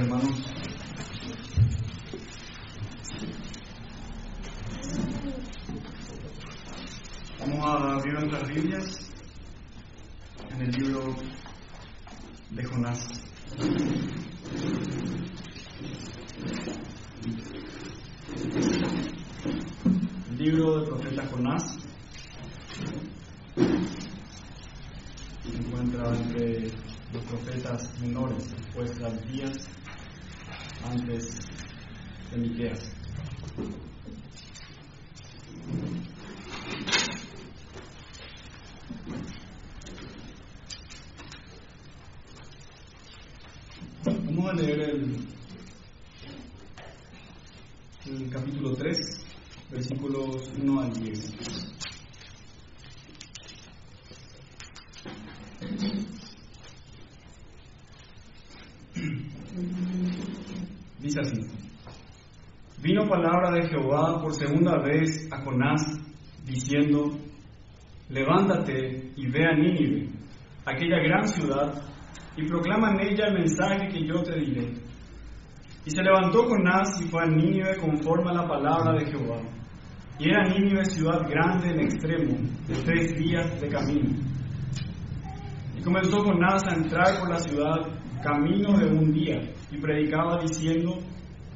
hermanos. 0.00 0.30
Vamos 7.38 7.66
a 7.66 7.96
abrir 7.96 8.14
nuestras 8.14 8.48
Biblias 8.48 9.10
en 10.54 10.62
el 10.62 10.70
libro 10.70 11.16
de 12.50 12.64
Jonás. 12.64 13.20
El 20.30 20.38
libro 20.38 20.80
del 20.80 20.88
profeta 20.88 21.26
Jonás 21.30 21.78
se 25.42 25.56
encuentra 25.56 26.16
entre 26.16 26.72
los 27.12 27.24
profetas 27.24 28.00
menores, 28.00 28.50
después 28.56 28.98
de 28.98 29.06
Abdías, 29.06 29.52
antes 29.52 29.69
de 32.30 32.36
Miqueas. 32.36 32.92
Vamos 44.04 44.50
a 44.50 44.52
leer 44.54 44.80
el, 44.80 45.16
el 48.06 48.30
capítulo 48.30 48.74
3, 48.74 48.96
versículos 49.70 50.50
1 50.56 50.80
al 50.80 50.92
10. 50.92 51.34
Dice 61.00 61.20
así. 61.20 61.60
Vino 62.82 63.06
palabra 63.20 63.50
de 63.50 63.68
Jehová 63.68 64.18
por 64.22 64.32
segunda 64.32 64.78
vez 64.78 65.28
a 65.30 65.44
Jonás, 65.44 65.82
diciendo, 66.46 67.10
levántate 68.08 69.12
y 69.14 69.30
ve 69.30 69.46
a 69.46 69.54
Nínive, 69.54 70.08
aquella 70.64 70.98
gran 71.00 71.28
ciudad, 71.28 71.82
y 72.36 72.46
proclama 72.46 72.92
en 72.92 73.08
ella 73.08 73.26
el 73.26 73.34
mensaje 73.34 73.88
que 73.88 74.06
yo 74.06 74.22
te 74.22 74.38
diré. 74.38 74.72
Y 75.84 75.90
se 75.90 76.02
levantó 76.02 76.44
Jonás 76.44 76.98
y 77.02 77.08
fue 77.08 77.22
a 77.22 77.26
Nínive 77.26 77.76
conforme 77.76 78.30
a 78.30 78.34
la 78.34 78.48
palabra 78.48 78.98
de 78.98 79.06
Jehová. 79.06 79.42
Y 80.18 80.30
era 80.30 80.48
Nínive 80.48 80.84
ciudad 80.86 81.28
grande 81.28 81.72
en 81.72 81.80
extremo, 81.80 82.38
de 82.68 82.74
tres 82.82 83.18
días 83.18 83.60
de 83.60 83.68
camino. 83.68 84.16
Y 85.76 85.82
comenzó 85.82 86.22
Jonás 86.22 86.62
a 86.66 86.74
entrar 86.74 87.18
por 87.18 87.28
la 87.28 87.38
ciudad 87.38 87.76
camino 88.22 88.78
de 88.78 88.86
un 88.86 89.12
día, 89.12 89.40
y 89.70 89.78
predicaba 89.78 90.38
diciendo, 90.42 90.98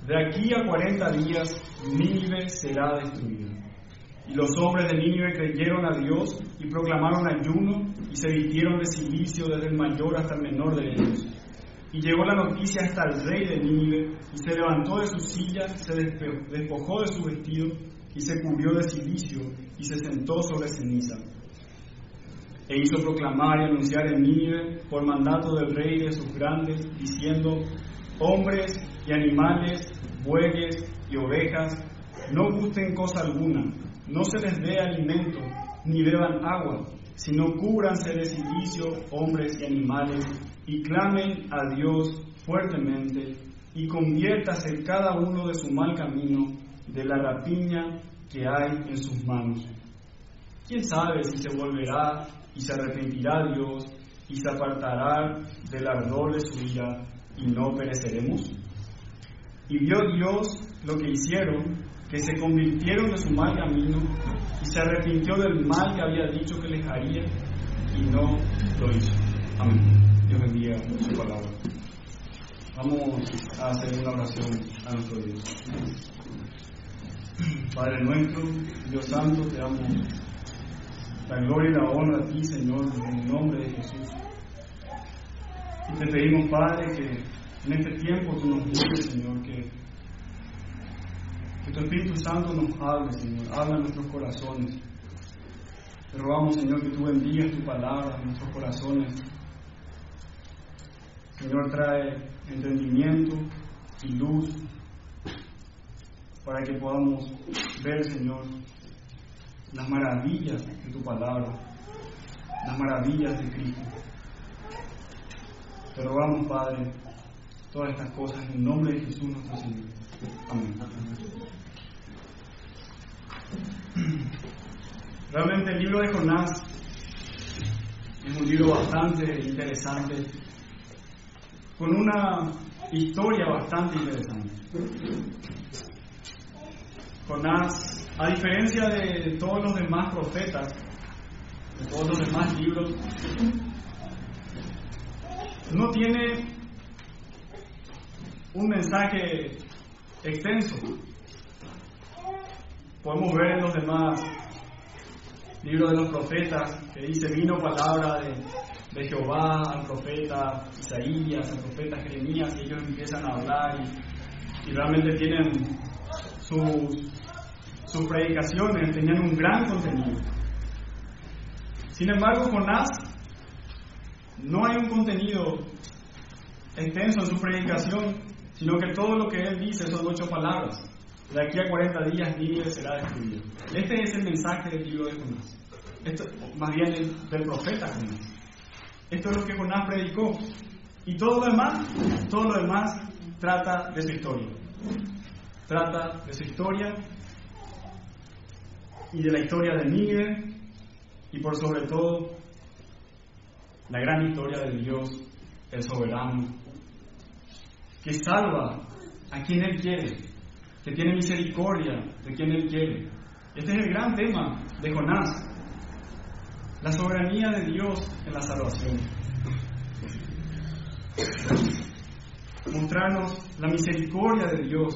de 0.06 0.27
aquí 0.27 0.52
a 0.55 0.66
cuarenta 0.66 1.10
días 1.10 1.62
Nínive 1.88 2.48
será 2.48 2.98
destruida. 2.98 3.50
Y 4.28 4.34
los 4.34 4.50
hombres 4.58 4.91
de 4.91 4.98
Nínive 4.98 5.33
creyeron 5.33 5.84
a 5.84 5.96
Dios 5.98 6.38
y 6.58 6.69
proclamaron 6.69 7.27
ayuno 7.27 7.92
y 8.11 8.16
se 8.16 8.28
vistieron 8.30 8.78
de 8.78 8.86
silicio 8.86 9.46
desde 9.46 9.69
el 9.69 9.77
mayor 9.77 10.16
hasta 10.16 10.34
el 10.34 10.42
menor 10.42 10.77
de 10.77 10.88
ellos. 10.92 11.27
Y 11.92 12.00
llegó 12.00 12.24
la 12.24 12.34
noticia 12.34 12.83
hasta 12.83 13.02
el 13.08 13.24
rey 13.24 13.46
de 13.46 13.61
Nínive 13.61 14.19
y 14.33 14.38
se 14.38 14.55
levantó 14.55 14.98
de 14.98 15.06
su 15.06 15.19
silla, 15.19 15.69
se 15.69 15.94
despojó 15.94 17.02
de 17.02 17.08
su 17.08 17.22
vestido 17.22 17.68
y 18.14 18.20
se 18.20 18.42
cubrió 18.42 18.72
de 18.74 18.83
silicio 18.83 19.41
y 19.78 19.84
se 19.84 19.96
sentó 19.96 20.42
sobre 20.42 20.68
ceniza. 20.68 21.16
E 22.68 22.78
hizo 22.78 23.02
proclamar 23.02 23.61
y 23.61 23.64
anunciar 23.64 24.06
en 24.06 24.22
Nínive 24.22 24.80
por 24.89 25.05
mandato 25.05 25.55
del 25.55 25.74
rey 25.74 25.96
y 25.96 26.05
de 26.05 26.12
sus 26.12 26.33
grandes, 26.34 26.80
diciendo, 26.98 27.61
hombres 28.18 28.74
y 29.06 29.12
animales, 29.12 29.92
bueyes 30.25 30.84
y 31.11 31.17
ovejas, 31.17 31.77
no 32.33 32.51
gusten 32.51 32.95
cosa 32.95 33.20
alguna, 33.20 33.64
no 34.08 34.24
se 34.24 34.39
les 34.39 34.61
dé 34.61 34.79
alimento, 34.80 35.39
ni 35.85 36.02
beban 36.02 36.45
agua, 36.45 36.86
sino 37.14 37.55
cúbranse 37.55 38.12
de 38.14 38.24
silicio 38.24 38.86
hombres 39.11 39.58
y 39.61 39.67
animales, 39.67 40.24
y 40.67 40.83
clamen 40.83 41.46
a 41.51 41.74
Dios 41.74 42.23
fuertemente, 42.45 43.36
y 43.74 43.86
conviértase 43.86 44.83
cada 44.84 45.18
uno 45.18 45.46
de 45.48 45.55
su 45.55 45.70
mal 45.70 45.95
camino, 45.95 46.57
de 46.86 47.05
la 47.05 47.17
rapiña 47.17 48.01
que 48.30 48.46
hay 48.46 48.77
en 48.89 48.96
sus 48.96 49.24
manos. 49.24 49.67
¿Quién 50.67 50.83
sabe 50.84 51.23
si 51.24 51.39
se 51.39 51.57
volverá 51.57 52.27
y 52.55 52.61
se 52.61 52.73
arrepentirá 52.73 53.52
Dios 53.52 53.84
y 54.29 54.36
se 54.36 54.51
apartará 54.51 55.40
del 55.70 55.86
ardor 55.86 56.34
de 56.34 56.40
su 56.40 56.64
ira 56.64 57.05
y 57.36 57.46
no 57.46 57.74
pereceremos? 57.74 58.51
Y 59.69 59.79
vio 59.79 59.97
Dios 60.17 60.61
lo 60.85 60.98
que 60.98 61.11
hicieron, 61.11 61.85
que 62.11 62.19
se 62.19 62.35
convirtieron 62.39 63.11
de 63.11 63.19
su 63.19 63.30
mal 63.30 63.57
camino 63.57 63.98
y 64.63 64.67
se 64.67 64.80
arrepintió 64.80 65.36
del 65.36 65.64
mal 65.67 65.95
que 65.95 66.02
había 66.02 66.27
dicho 66.30 66.61
que 66.61 66.69
les 66.69 66.86
haría 66.86 67.25
y 67.97 68.02
no 68.11 68.39
lo 68.80 68.97
hizo. 68.97 69.13
Amén. 69.58 69.80
Dios 70.29 70.41
bendiga 70.41 70.77
su 71.01 71.17
palabra. 71.17 71.48
Vamos 72.77 73.61
a 73.61 73.69
hacer 73.69 74.01
una 74.01 74.11
oración 74.11 74.61
a 74.86 74.92
nuestro 74.92 75.19
Dios. 75.20 75.42
Padre 77.75 78.05
nuestro, 78.05 78.42
Dios 78.91 79.05
Santo, 79.07 79.42
te 79.48 79.57
damos 79.58 79.81
la 81.29 81.36
gloria 81.36 81.70
y 81.70 81.75
la 81.75 81.91
honra 81.91 82.19
a 82.19 82.27
ti, 82.29 82.45
Señor, 82.45 82.85
en 82.95 83.19
el 83.19 83.29
nombre 83.29 83.61
de 83.61 83.70
Jesús. 83.70 84.11
Y 85.92 85.98
te 85.98 86.07
pedimos, 86.07 86.51
Padre, 86.51 86.96
que 86.96 87.25
en 87.67 87.73
este 87.73 87.91
tiempo 87.98 88.36
tú 88.36 88.48
nos 88.48 88.64
dices, 88.67 89.07
Señor, 89.07 89.42
que, 89.42 89.70
que 91.64 91.73
tu 91.73 91.80
Espíritu 91.80 92.17
Santo 92.17 92.52
nos 92.52 92.79
hable, 92.80 93.13
Señor, 93.13 93.47
habla 93.52 93.77
en 93.77 93.83
nuestros 93.83 94.07
corazones. 94.08 94.75
Te 96.13 96.19
rogamos, 96.19 96.55
Señor, 96.57 96.83
que 96.83 96.91
tú 96.91 97.05
bendigas 97.05 97.51
tu 97.52 97.64
palabra 97.64 98.17
en 98.19 98.27
nuestros 98.27 98.51
corazones. 98.51 99.14
Señor, 101.39 101.70
trae 101.70 102.30
entendimiento 102.48 103.36
y 104.02 104.13
luz 104.13 104.55
para 106.45 106.63
que 106.63 106.75
podamos 106.75 107.25
ver, 107.83 108.05
Señor, 108.05 108.45
las 109.73 109.89
maravillas 109.89 110.67
de 110.67 110.92
tu 110.92 111.02
palabra, 111.02 111.52
las 112.67 112.79
maravillas 112.79 113.39
de 113.39 113.51
Cristo. 113.51 113.81
Te 115.95 116.02
rogamos, 116.02 116.46
Padre, 116.46 116.92
todas 117.74 117.90
estas 117.90 118.11
cosas 118.11 118.40
en 118.46 118.52
el 118.52 118.64
nombre 118.64 118.92
de 118.92 119.01
Jesús 119.01 119.24
nuestro 119.24 119.57
Señor. 119.57 119.85
Amén. 120.48 120.74
Realmente 125.33 125.73
el 125.73 125.79
libro 125.80 125.98
de 125.98 126.13
Jonás 126.13 126.63
es 128.25 128.40
un 128.40 128.49
libro 128.49 128.70
bastante 128.70 129.25
interesante, 129.40 130.14
con 131.76 131.96
una 131.96 132.52
historia 132.93 133.44
bastante 133.46 133.99
interesante. 133.99 134.55
Jonás, 137.26 138.08
a 138.19 138.29
diferencia 138.29 138.88
de 138.88 139.37
todos 139.37 139.64
los 139.64 139.75
demás 139.75 140.14
profetas, 140.14 140.73
de 141.81 141.87
todos 141.87 142.08
los 142.08 142.25
demás 142.25 142.55
libros, 142.61 142.94
no 145.73 145.90
tiene 145.90 146.55
un 148.54 148.69
mensaje 148.69 149.58
extenso. 150.22 150.76
Podemos 153.02 153.34
ver 153.34 153.52
en 153.52 153.60
los 153.60 153.75
demás 153.75 154.22
libros 155.62 155.90
de 155.90 155.96
los 155.96 156.08
profetas 156.08 156.81
que 156.94 157.06
dice, 157.06 157.34
vino 157.34 157.58
palabra 157.58 158.20
de, 158.20 158.34
de 158.94 159.08
Jehová 159.08 159.62
al 159.72 159.86
profeta 159.86 160.64
Isaías, 160.78 161.50
al 161.50 161.58
profeta 161.58 162.00
Jeremías, 162.02 162.56
y 162.56 162.66
ellos 162.66 162.82
empiezan 162.86 163.24
a 163.24 163.34
hablar 163.34 163.80
y, 164.66 164.72
realmente 164.72 165.14
tienen 165.18 165.52
sus, 166.40 167.12
sus 167.84 168.06
predicaciones, 168.06 168.94
tenían 168.94 169.22
un 169.22 169.36
gran 169.36 169.66
contenido. 169.66 170.18
Sin 171.90 172.10
embargo, 172.10 172.50
Jonás 172.50 172.88
no 174.38 174.64
hay 174.64 174.76
un 174.78 174.88
contenido 174.88 175.58
extenso 176.76 177.20
en 177.20 177.26
su 177.26 177.40
predicación, 177.40 178.23
sino 178.64 178.78
que 178.78 178.94
todo 178.94 179.19
lo 179.19 179.28
que 179.28 179.43
él 179.43 179.61
dice 179.61 179.87
son 179.90 180.06
ocho 180.06 180.26
palabras. 180.26 180.82
De 181.31 181.43
aquí 181.43 181.58
a 181.58 181.69
40 181.69 182.05
días 182.08 182.38
Nínive 182.38 182.70
será 182.70 182.96
destruido. 182.96 183.43
Este 183.75 184.02
es 184.02 184.14
el 184.14 184.25
mensaje 184.25 184.70
del 184.70 184.88
libro 184.88 185.05
de 185.05 185.12
Jonás. 185.20 185.58
Más 186.56 186.75
bien 186.75 187.14
del 187.28 187.43
profeta 187.43 187.88
Jonás. 187.88 188.34
Esto 189.11 189.31
es 189.31 189.37
lo 189.37 189.44
que 189.44 189.55
Jonás 189.55 189.87
predicó. 189.87 190.38
Y 191.05 191.14
todo 191.19 191.40
lo 191.40 191.46
demás, 191.50 191.87
todo 192.31 192.44
lo 192.44 192.62
demás 192.62 193.02
trata 193.38 193.90
de 193.90 194.00
su 194.00 194.12
historia. 194.12 194.49
Trata 195.69 196.25
de 196.25 196.32
su 196.32 196.44
historia 196.44 196.94
y 199.12 199.22
de 199.25 199.31
la 199.31 199.40
historia 199.40 199.75
de 199.75 199.90
Nínive 199.90 200.44
y 201.32 201.38
por 201.38 201.55
sobre 201.56 201.82
todo 201.87 202.31
la 203.90 204.00
gran 204.00 204.26
historia 204.26 204.60
de 204.60 204.78
Dios, 204.78 205.10
el 205.70 205.82
soberano, 205.82 206.63
que 208.04 208.12
salva 208.12 208.86
a 209.30 209.42
quien 209.42 209.64
Él 209.64 209.80
quiere, 209.80 210.16
que 210.84 210.92
tiene 210.92 211.14
misericordia 211.14 212.04
de 212.22 212.34
quien 212.34 212.52
Él 212.52 212.68
quiere. 212.68 213.08
Este 213.56 213.72
es 213.72 213.78
el 213.78 213.88
gran 213.88 214.14
tema 214.14 214.62
de 214.82 214.92
Jonás, 214.92 215.30
la 216.82 216.92
soberanía 216.92 217.48
de 217.48 217.64
Dios 217.72 218.06
en 218.26 218.32
la 218.34 218.42
salvación. 218.42 218.98
Mostrarnos 222.72 223.58
la 223.58 223.68
misericordia 223.68 224.46
de 224.48 224.64
Dios 224.64 224.94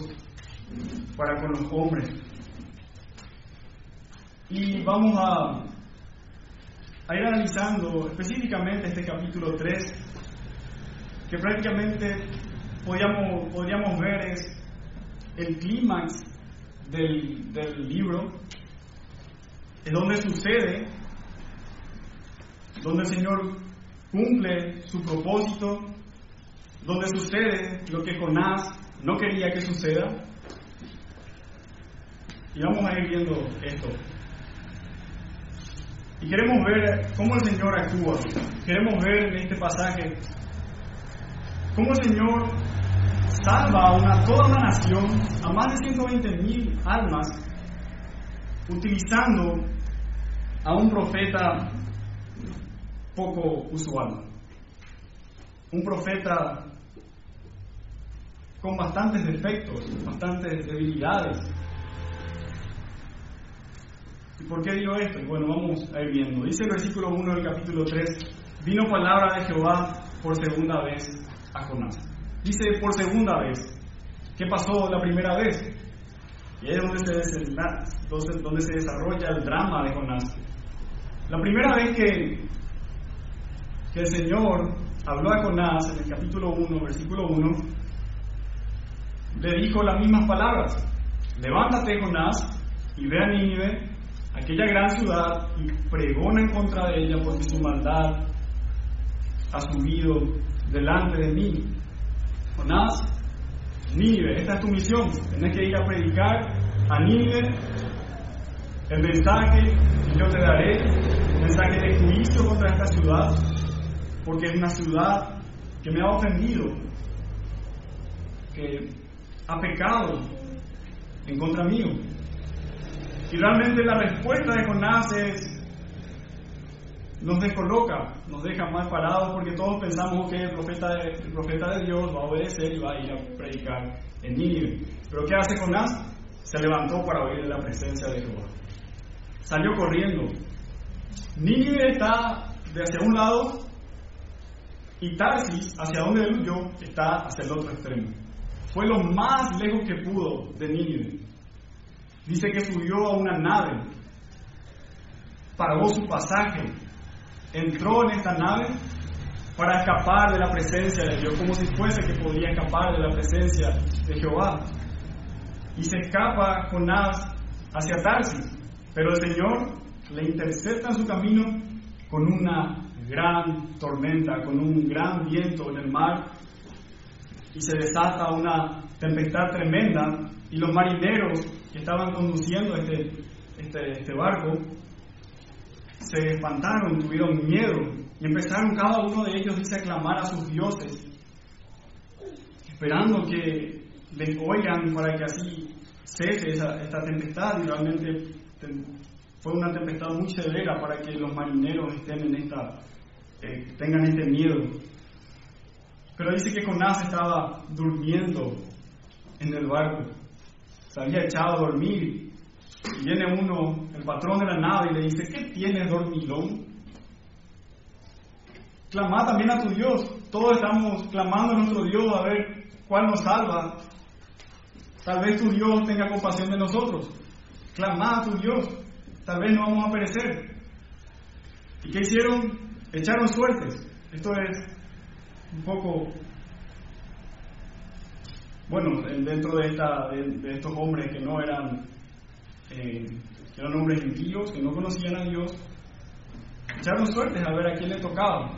para 1.16 1.40
con 1.40 1.52
los 1.52 1.72
hombres. 1.72 2.10
Y 4.50 4.82
vamos 4.82 5.16
a, 5.16 5.64
a 7.08 7.16
ir 7.16 7.26
analizando 7.26 8.08
específicamente 8.08 8.88
este 8.88 9.04
capítulo 9.04 9.54
3, 9.56 9.94
que 11.30 11.38
prácticamente 11.38 12.47
podríamos, 12.88 13.52
podríamos 13.52 14.00
ver 14.00 14.30
es 14.30 14.62
el 15.36 15.58
clímax 15.58 16.24
del, 16.90 17.52
del 17.52 17.86
libro, 17.86 18.32
es 19.84 19.92
donde 19.92 20.16
sucede, 20.22 20.86
donde 22.82 23.02
el 23.02 23.08
Señor 23.08 23.56
cumple 24.10 24.82
su 24.86 25.02
propósito, 25.02 25.80
donde 26.86 27.08
sucede 27.08 27.82
lo 27.90 28.02
que 28.02 28.18
Jonás 28.18 28.70
no 29.02 29.18
quería 29.18 29.50
que 29.50 29.60
suceda. 29.60 30.24
Y 32.54 32.60
vamos 32.62 32.84
a 32.84 32.98
ir 32.98 33.08
viendo 33.08 33.48
esto. 33.62 33.88
Y 36.20 36.28
queremos 36.28 36.64
ver 36.64 37.06
cómo 37.16 37.34
el 37.34 37.44
Señor 37.44 37.78
actúa. 37.78 38.18
Queremos 38.64 39.04
ver 39.04 39.26
en 39.26 39.36
este 39.36 39.56
pasaje 39.56 40.14
cómo 41.78 41.92
el 41.92 42.02
Señor 42.02 42.50
salva 43.44 43.80
a 43.86 43.92
una, 43.96 44.24
toda 44.24 44.46
una 44.48 44.64
nación, 44.64 45.06
a 45.44 45.52
más 45.52 45.78
de 45.78 45.88
120 45.88 46.42
mil 46.42 46.76
almas, 46.84 47.28
utilizando 48.68 49.64
a 50.64 50.74
un 50.74 50.90
profeta 50.90 51.70
poco 53.14 53.68
usual. 53.70 54.24
Un 55.70 55.82
profeta 55.84 56.64
con 58.60 58.76
bastantes 58.76 59.24
defectos, 59.24 60.04
bastantes 60.04 60.66
debilidades. 60.66 61.38
¿Y 64.40 64.44
por 64.48 64.62
qué 64.62 64.72
digo 64.72 64.96
esto? 64.96 65.20
Bueno, 65.28 65.46
vamos 65.46 65.94
a 65.94 66.00
ir 66.00 66.10
viendo. 66.10 66.44
Dice 66.44 66.64
el 66.64 66.70
versículo 66.70 67.10
1 67.10 67.34
del 67.36 67.44
capítulo 67.44 67.84
3, 67.84 68.18
vino 68.64 68.82
palabra 68.90 69.38
de 69.38 69.46
Jehová 69.46 70.04
por 70.20 70.34
segunda 70.34 70.82
vez 70.82 71.28
a 71.54 71.64
Jonás. 71.66 71.98
Dice 72.44 72.78
por 72.80 72.92
segunda 72.94 73.38
vez. 73.40 73.74
¿Qué 74.36 74.46
pasó 74.46 74.88
la 74.88 75.00
primera 75.00 75.36
vez? 75.36 75.60
Y 76.62 76.68
ahí 76.68 76.74
es 76.74 76.82
donde 76.82 78.60
se, 78.60 78.72
desarrolla 78.72 79.28
el 79.28 79.44
drama 79.44 79.82
de 79.84 79.94
Jonás. 79.94 80.36
La 81.28 81.40
primera 81.40 81.76
vez 81.76 81.96
que, 81.96 82.48
que 83.92 84.00
el 84.00 84.06
Señor 84.06 84.74
habló 85.06 85.32
a 85.32 85.42
Jonás 85.42 85.90
en 85.92 86.04
el 86.04 86.10
capítulo 86.10 86.50
1, 86.50 86.80
versículo 86.80 87.28
1, 87.28 87.50
le 89.40 89.62
dijo 89.62 89.82
las 89.82 89.98
mismas 90.00 90.26
palabras. 90.26 90.84
Levántate, 91.40 92.00
Jonás, 92.00 92.58
y 92.96 93.06
ve 93.06 93.18
a 93.22 93.26
Nínive, 93.28 93.90
aquella 94.34 94.66
gran 94.66 94.88
ciudad, 94.90 95.48
y 95.58 95.70
pregona 95.88 96.42
en 96.42 96.50
contra 96.50 96.88
de 96.88 97.04
ella 97.04 97.22
porque 97.22 97.44
su 97.44 97.60
maldad 97.60 98.26
ha 99.52 99.60
subido 99.60 100.14
delante 100.70 101.18
de 101.18 101.32
mí. 101.32 101.64
Jonás, 102.56 103.02
Nínive, 103.94 104.40
esta 104.40 104.54
es 104.54 104.60
tu 104.60 104.68
misión. 104.68 105.10
Tienes 105.30 105.56
que 105.56 105.64
ir 105.64 105.76
a 105.76 105.84
predicar 105.84 106.58
a 106.90 106.98
el 108.90 109.02
mensaje 109.02 109.60
que 109.60 110.18
yo 110.18 110.28
te 110.28 110.38
daré, 110.38 110.76
el 110.76 111.40
mensaje 111.40 111.78
de 111.78 111.98
juicio 111.98 112.46
contra 112.46 112.70
esta 112.70 112.86
ciudad, 112.86 113.34
porque 114.24 114.46
es 114.46 114.56
una 114.56 114.70
ciudad 114.70 115.42
que 115.82 115.90
me 115.90 116.00
ha 116.00 116.06
ofendido, 116.06 116.72
que 118.54 118.88
ha 119.46 119.60
pecado 119.60 120.20
en 121.26 121.38
contra 121.38 121.64
mío. 121.64 121.86
Y 123.30 123.36
realmente 123.36 123.84
la 123.84 123.98
respuesta 123.98 124.54
de 124.54 124.64
Jonás 124.64 125.12
es, 125.12 125.57
nos 127.20 127.40
descoloca, 127.40 128.14
nos 128.28 128.42
deja 128.42 128.70
mal 128.70 128.88
parados 128.88 129.32
porque 129.32 129.52
todos 129.52 129.80
pensamos 129.80 130.30
que 130.30 130.36
el 130.36 130.50
profeta, 130.50 130.88
de, 130.94 131.10
el 131.10 131.32
profeta 131.32 131.78
de 131.78 131.86
Dios 131.86 132.14
va 132.14 132.20
a 132.20 132.26
obedecer 132.26 132.72
y 132.72 132.78
va 132.78 132.92
a 132.92 133.00
ir 133.00 133.12
a 133.12 133.36
predicar 133.36 134.00
en 134.22 134.34
Nínive. 134.34 134.80
Pero 135.10 135.24
¿qué 135.26 135.34
hace 135.34 135.58
Jonás? 135.58 135.90
Se 136.42 136.58
levantó 136.58 137.04
para 137.04 137.24
oír 137.24 137.46
la 137.46 137.58
presencia 137.58 138.08
de 138.08 138.20
Jehová. 138.20 138.46
Salió 139.40 139.74
corriendo. 139.76 140.32
Nínive 141.36 141.92
está 141.92 142.54
de 142.72 142.82
hacia 142.82 143.06
un 143.06 143.14
lado 143.14 143.68
y 145.00 145.16
Tarsis, 145.16 145.74
hacia 145.78 146.00
donde 146.02 146.22
él 146.22 146.40
huyó, 146.40 146.70
está 146.80 147.26
hacia 147.26 147.44
el 147.44 147.52
otro 147.52 147.70
extremo. 147.70 148.10
Fue 148.72 148.86
lo 148.86 149.02
más 149.02 149.58
lejos 149.60 149.80
que 149.86 150.02
pudo 150.02 150.52
de 150.58 150.68
Nínive. 150.68 151.20
Dice 152.26 152.48
que 152.50 152.60
subió 152.60 153.06
a 153.06 153.16
una 153.16 153.38
nave, 153.38 153.80
pagó 155.56 155.88
su 155.88 156.06
pasaje, 156.06 156.64
entró 157.52 158.04
en 158.04 158.18
esta 158.18 158.34
nave 158.34 158.66
para 159.56 159.80
escapar 159.80 160.32
de 160.32 160.38
la 160.38 160.50
presencia 160.50 161.04
de 161.04 161.16
Dios, 161.16 161.34
como 161.36 161.52
si 161.54 161.66
fuese 161.74 162.00
que 162.02 162.14
podía 162.22 162.50
escapar 162.50 162.92
de 162.92 163.00
la 163.00 163.10
presencia 163.10 163.70
de 164.06 164.20
Jehová. 164.20 164.60
Y 165.76 165.84
se 165.84 165.98
escapa 165.98 166.68
Jonás 166.70 167.16
hacia 167.74 167.96
Tarsis, 168.02 168.46
pero 168.94 169.10
el 169.10 169.16
Señor 169.16 169.78
le 170.10 170.24
intercepta 170.24 170.88
en 170.88 170.94
su 170.94 171.06
camino 171.06 171.44
con 172.08 172.32
una 172.32 172.88
gran 173.08 173.78
tormenta, 173.78 174.42
con 174.44 174.58
un 174.58 174.88
gran 174.88 175.26
viento 175.26 175.70
en 175.70 175.78
el 175.78 175.90
mar 175.90 176.30
y 177.54 177.60
se 177.60 177.76
desata 177.76 178.32
una 178.32 178.82
tempestad 179.00 179.50
tremenda 179.52 180.30
y 180.50 180.58
los 180.58 180.72
marineros 180.72 181.40
que 181.72 181.78
estaban 181.78 182.12
conduciendo 182.12 182.76
este, 182.76 183.10
este, 183.58 183.92
este 183.92 184.14
barco 184.14 184.52
se 186.10 186.34
espantaron, 186.34 186.98
tuvieron 186.98 187.46
miedo 187.46 187.80
y 188.20 188.26
empezaron 188.26 188.74
cada 188.74 189.00
uno 189.06 189.24
de 189.24 189.38
ellos 189.38 189.56
dice, 189.56 189.76
a 189.76 189.82
clamar 189.82 190.18
a 190.18 190.24
sus 190.26 190.50
dioses, 190.50 191.06
esperando 192.68 193.26
que 193.26 193.84
les 194.16 194.38
oigan 194.38 194.94
para 194.94 195.16
que 195.16 195.24
así 195.24 195.74
cese 196.04 196.50
esta 196.50 197.02
tempestad 197.04 197.62
y 197.62 197.66
realmente 197.66 198.38
fue 199.40 199.52
una 199.52 199.72
tempestad 199.72 200.14
muy 200.14 200.28
severa 200.30 200.80
para 200.80 201.00
que 201.00 201.12
los 201.12 201.32
marineros 201.34 201.94
estén 201.94 202.26
en 202.26 202.42
esta, 202.42 202.80
eh, 203.42 203.66
tengan 203.78 204.04
este 204.04 204.28
miedo. 204.28 204.56
Pero 206.16 206.32
dice 206.32 206.52
que 206.52 206.64
Jonás 206.64 207.04
estaba 207.04 207.62
durmiendo 207.70 208.56
en 209.38 209.54
el 209.54 209.66
barco, 209.66 210.10
se 210.88 211.00
había 211.00 211.24
echado 211.24 211.56
a 211.56 211.60
dormir. 211.60 212.32
Y 213.00 213.04
viene 213.04 213.40
uno, 213.40 213.87
el 213.98 214.04
patrón 214.04 214.38
de 214.38 214.46
la 214.46 214.56
nave, 214.56 214.88
y 214.90 214.94
le 214.94 215.02
dice, 215.02 215.24
¿qué 215.32 215.44
tienes, 215.50 215.90
dormilón? 215.90 216.66
Clama 218.90 219.26
también 219.26 219.50
a 219.50 219.60
tu 219.60 219.68
Dios. 219.74 220.30
Todos 220.30 220.56
estamos 220.56 221.08
clamando 221.08 221.54
a 221.54 221.58
nuestro 221.58 221.84
Dios 221.84 222.12
a 222.14 222.22
ver 222.22 222.68
cuál 222.86 223.06
nos 223.06 223.20
salva. 223.20 223.76
Tal 225.04 225.24
vez 225.24 225.42
tu 225.42 225.50
Dios 225.50 225.86
tenga 225.86 226.08
compasión 226.08 226.50
de 226.50 226.58
nosotros. 226.58 227.10
Clama 227.74 228.18
a 228.18 228.24
tu 228.24 228.38
Dios. 228.38 228.66
Tal 229.26 229.40
vez 229.40 229.52
no 229.52 229.66
vamos 229.66 229.88
a 229.88 229.92
perecer. 229.92 230.56
¿Y 231.84 231.90
qué 231.90 232.00
hicieron? 232.00 232.58
Echaron 232.92 233.28
suertes. 233.28 233.86
Esto 234.12 234.30
es 234.32 234.78
un 235.52 235.62
poco, 235.62 236.12
bueno, 238.68 239.02
dentro 239.02 239.56
de, 239.56 239.68
esta, 239.68 240.08
de, 240.08 240.50
estos 240.50 240.72
hombres 240.76 241.12
que 241.12 241.20
no 241.20 241.40
eran, 241.40 241.86
eh, 242.70 243.06
eran 243.58 243.74
hombres 243.74 244.02
impíos, 244.04 244.52
que 244.52 244.62
no 244.62 244.72
conocían 244.72 245.16
a 245.16 245.24
Dios, 245.24 245.52
echaron 246.78 247.06
suertes 247.08 247.42
a 247.44 247.52
ver 247.52 247.66
a 247.66 247.74
quién 247.74 247.90
le 247.90 248.00
tocaba, 248.00 248.52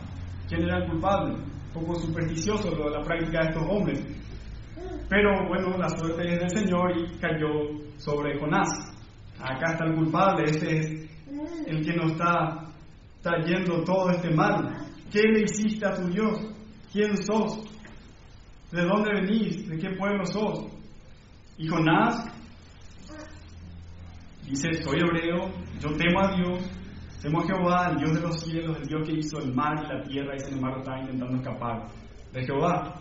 quién 0.46 0.62
era 0.62 0.78
el 0.78 0.90
culpable. 0.90 1.34
Un 1.34 1.72
poco 1.72 1.94
supersticioso 1.94 2.70
lo 2.74 2.90
de 2.90 2.98
la 2.98 3.02
práctica 3.02 3.42
de 3.42 3.48
estos 3.48 3.64
hombres. 3.68 4.04
Pero 5.08 5.48
bueno, 5.48 5.76
la 5.78 5.88
suerte 5.88 6.34
es 6.34 6.40
del 6.40 6.50
Señor 6.50 6.92
y 6.96 7.18
cayó 7.18 7.48
sobre 7.96 8.38
Jonás. 8.38 8.68
Acá 9.40 9.72
está 9.72 9.84
el 9.86 9.94
culpable, 9.94 10.44
este 10.44 10.78
es 10.78 11.10
el 11.66 11.84
que 11.84 11.94
nos 11.94 12.12
está 12.12 12.66
trayendo 13.22 13.82
todo 13.84 14.10
este 14.10 14.34
mal. 14.34 14.86
¿Qué 15.10 15.22
le 15.22 15.42
hiciste 15.42 15.86
a 15.86 15.94
tu 15.94 16.08
Dios? 16.08 16.40
¿Quién 16.92 17.16
sos? 17.16 17.64
¿De 18.70 18.82
dónde 18.82 19.14
venís? 19.14 19.68
¿De 19.68 19.78
qué 19.78 19.90
pueblo 19.96 20.24
sos? 20.26 20.66
Y 21.56 21.68
Jonás 21.68 22.29
dice, 24.50 24.82
soy 24.82 24.98
hebreo, 25.00 25.50
yo 25.80 25.96
temo 25.96 26.20
a 26.20 26.34
Dios, 26.36 26.70
temo 27.22 27.40
a 27.40 27.46
Jehová, 27.46 27.88
el 27.90 27.96
Dios 27.98 28.14
de 28.14 28.20
los 28.20 28.40
cielos, 28.40 28.76
el 28.80 28.86
Dios 28.86 29.06
que 29.06 29.12
hizo 29.12 29.38
el 29.38 29.54
mar 29.54 29.74
y 29.84 29.88
la 29.88 30.02
tierra 30.02 30.34
y 30.36 30.40
sin 30.40 30.54
embargo 30.54 30.80
estaba 30.80 31.00
intentando 31.00 31.36
escapar 31.36 31.88
de 32.32 32.44
Jehová. 32.44 33.00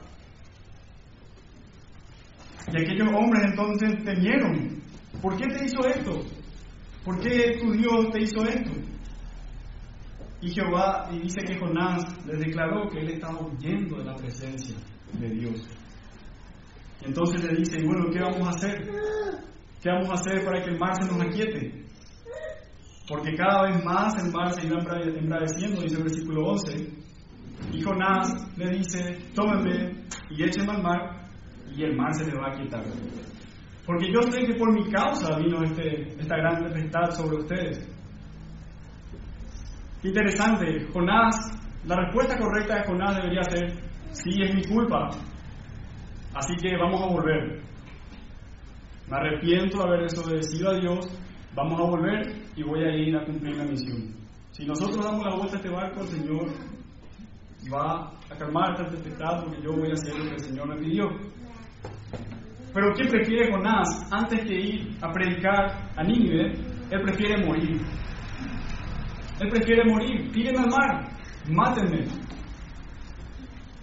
Y 2.72 2.82
aquellos 2.82 3.08
hombres 3.08 3.44
entonces 3.46 4.03
temieron. 4.03 4.79
¿Por 5.22 5.36
qué 5.38 5.48
te 5.48 5.65
hizo 5.65 5.86
esto? 5.88 6.22
¿Por 7.03 7.20
qué 7.20 7.58
tu 7.60 7.72
Dios 7.72 8.12
te 8.12 8.22
hizo 8.22 8.44
esto? 8.44 8.72
Y 10.41 10.51
Jehová, 10.51 11.10
y 11.12 11.20
dice 11.20 11.41
que 11.41 11.58
Jonás 11.58 12.06
les 12.25 12.39
declaró 12.39 12.88
que 12.89 13.00
él 13.00 13.10
estaba 13.10 13.41
huyendo 13.41 13.98
de 13.98 14.06
la 14.06 14.15
presencia 14.15 14.75
de 15.13 15.29
Dios. 15.29 15.68
Entonces 17.01 17.44
le 17.44 17.56
dice, 17.56 17.82
bueno, 17.84 18.10
¿qué 18.12 18.20
vamos 18.20 18.48
a 18.48 18.51
hacer? 18.51 18.89
¿Qué 19.81 19.89
vamos 19.89 20.09
a 20.09 20.13
hacer 20.13 20.43
para 20.43 20.62
que 20.62 20.71
el 20.71 20.79
mar 20.79 20.93
se 20.95 21.09
nos 21.09 21.21
aquiete? 21.21 21.86
Porque 23.07 23.33
cada 23.36 23.63
vez 23.63 23.83
más 23.83 24.13
el 24.24 24.31
mar 24.31 24.51
se 24.53 24.67
iba 24.67 24.77
embraveciendo, 24.77 25.81
dice 25.81 25.98
el 25.98 26.03
versículo 26.03 26.48
11. 26.50 27.00
Y 27.71 27.81
Jonás 27.81 28.57
le 28.57 28.69
dice, 28.77 29.17
tómenme 29.33 30.05
y 30.29 30.43
échenme 30.43 30.74
al 30.74 30.83
mar, 30.83 31.29
y 31.75 31.83
el 31.83 31.95
mar 31.95 32.13
se 32.13 32.25
le 32.25 32.38
va 32.38 32.50
a 32.50 32.57
quitar. 32.57 32.83
Porque 33.86 34.12
yo 34.12 34.21
sé 34.21 34.45
que 34.45 34.53
por 34.53 34.71
mi 34.74 34.91
causa 34.91 35.38
vino 35.39 35.63
este, 35.63 36.09
esta 36.19 36.38
gran 36.38 36.63
tempestad 36.63 37.09
sobre 37.12 37.38
ustedes. 37.38 37.89
Interesante, 40.03 40.88
Jonás, 40.93 41.36
la 41.86 41.95
respuesta 41.95 42.38
correcta 42.38 42.75
de 42.75 42.86
Jonás 42.86 43.15
debería 43.15 43.43
ser, 43.43 43.71
sí, 44.12 44.41
es 44.41 44.53
mi 44.53 44.63
culpa, 44.63 45.09
así 46.36 46.55
que 46.62 46.77
vamos 46.77 47.01
a 47.01 47.07
volver. 47.07 47.68
Me 49.09 49.17
arrepiento 49.17 49.79
de 49.79 49.83
haber 49.83 50.01
desobedecido 50.03 50.69
a 50.69 50.79
Dios, 50.79 51.07
vamos 51.55 51.79
a 51.79 51.83
volver 51.83 52.21
y 52.55 52.61
voy 52.61 52.83
a 52.83 52.95
ir 52.95 53.15
a 53.17 53.25
cumplir 53.25 53.57
la 53.57 53.63
misión. 53.63 54.13
Si 54.51 54.65
nosotros 54.65 55.03
damos 55.03 55.25
la 55.25 55.35
vuelta 55.35 55.55
a 55.55 55.57
este 55.57 55.69
barco, 55.69 56.01
el 56.01 56.07
Señor 56.07 56.45
va 57.73 58.11
a 58.29 58.37
calmar 58.37 58.71
esta 58.71 58.91
tempestad 58.91 59.43
porque 59.43 59.63
yo 59.63 59.71
voy 59.73 59.89
a 59.89 59.93
hacer 59.93 60.15
lo 60.15 60.25
que 60.25 60.35
el 60.35 60.39
Señor 60.39 60.67
me 60.67 60.75
pidió. 60.75 61.07
Pero 62.71 62.93
¿qué 62.93 63.05
prefiere 63.05 63.51
Jonás 63.51 64.07
antes 64.11 64.41
que 64.41 64.53
ir 64.53 64.97
a 65.01 65.11
predicar 65.11 65.89
a 65.95 66.03
Nínive? 66.03 66.53
Él 66.91 67.01
prefiere 67.01 67.43
morir. 67.43 67.81
Él 69.39 69.49
prefiere 69.49 69.89
morir. 69.89 70.31
Tírenme 70.31 70.59
al 70.59 70.69
mar. 70.69 71.09
Mátenme. 71.47 72.05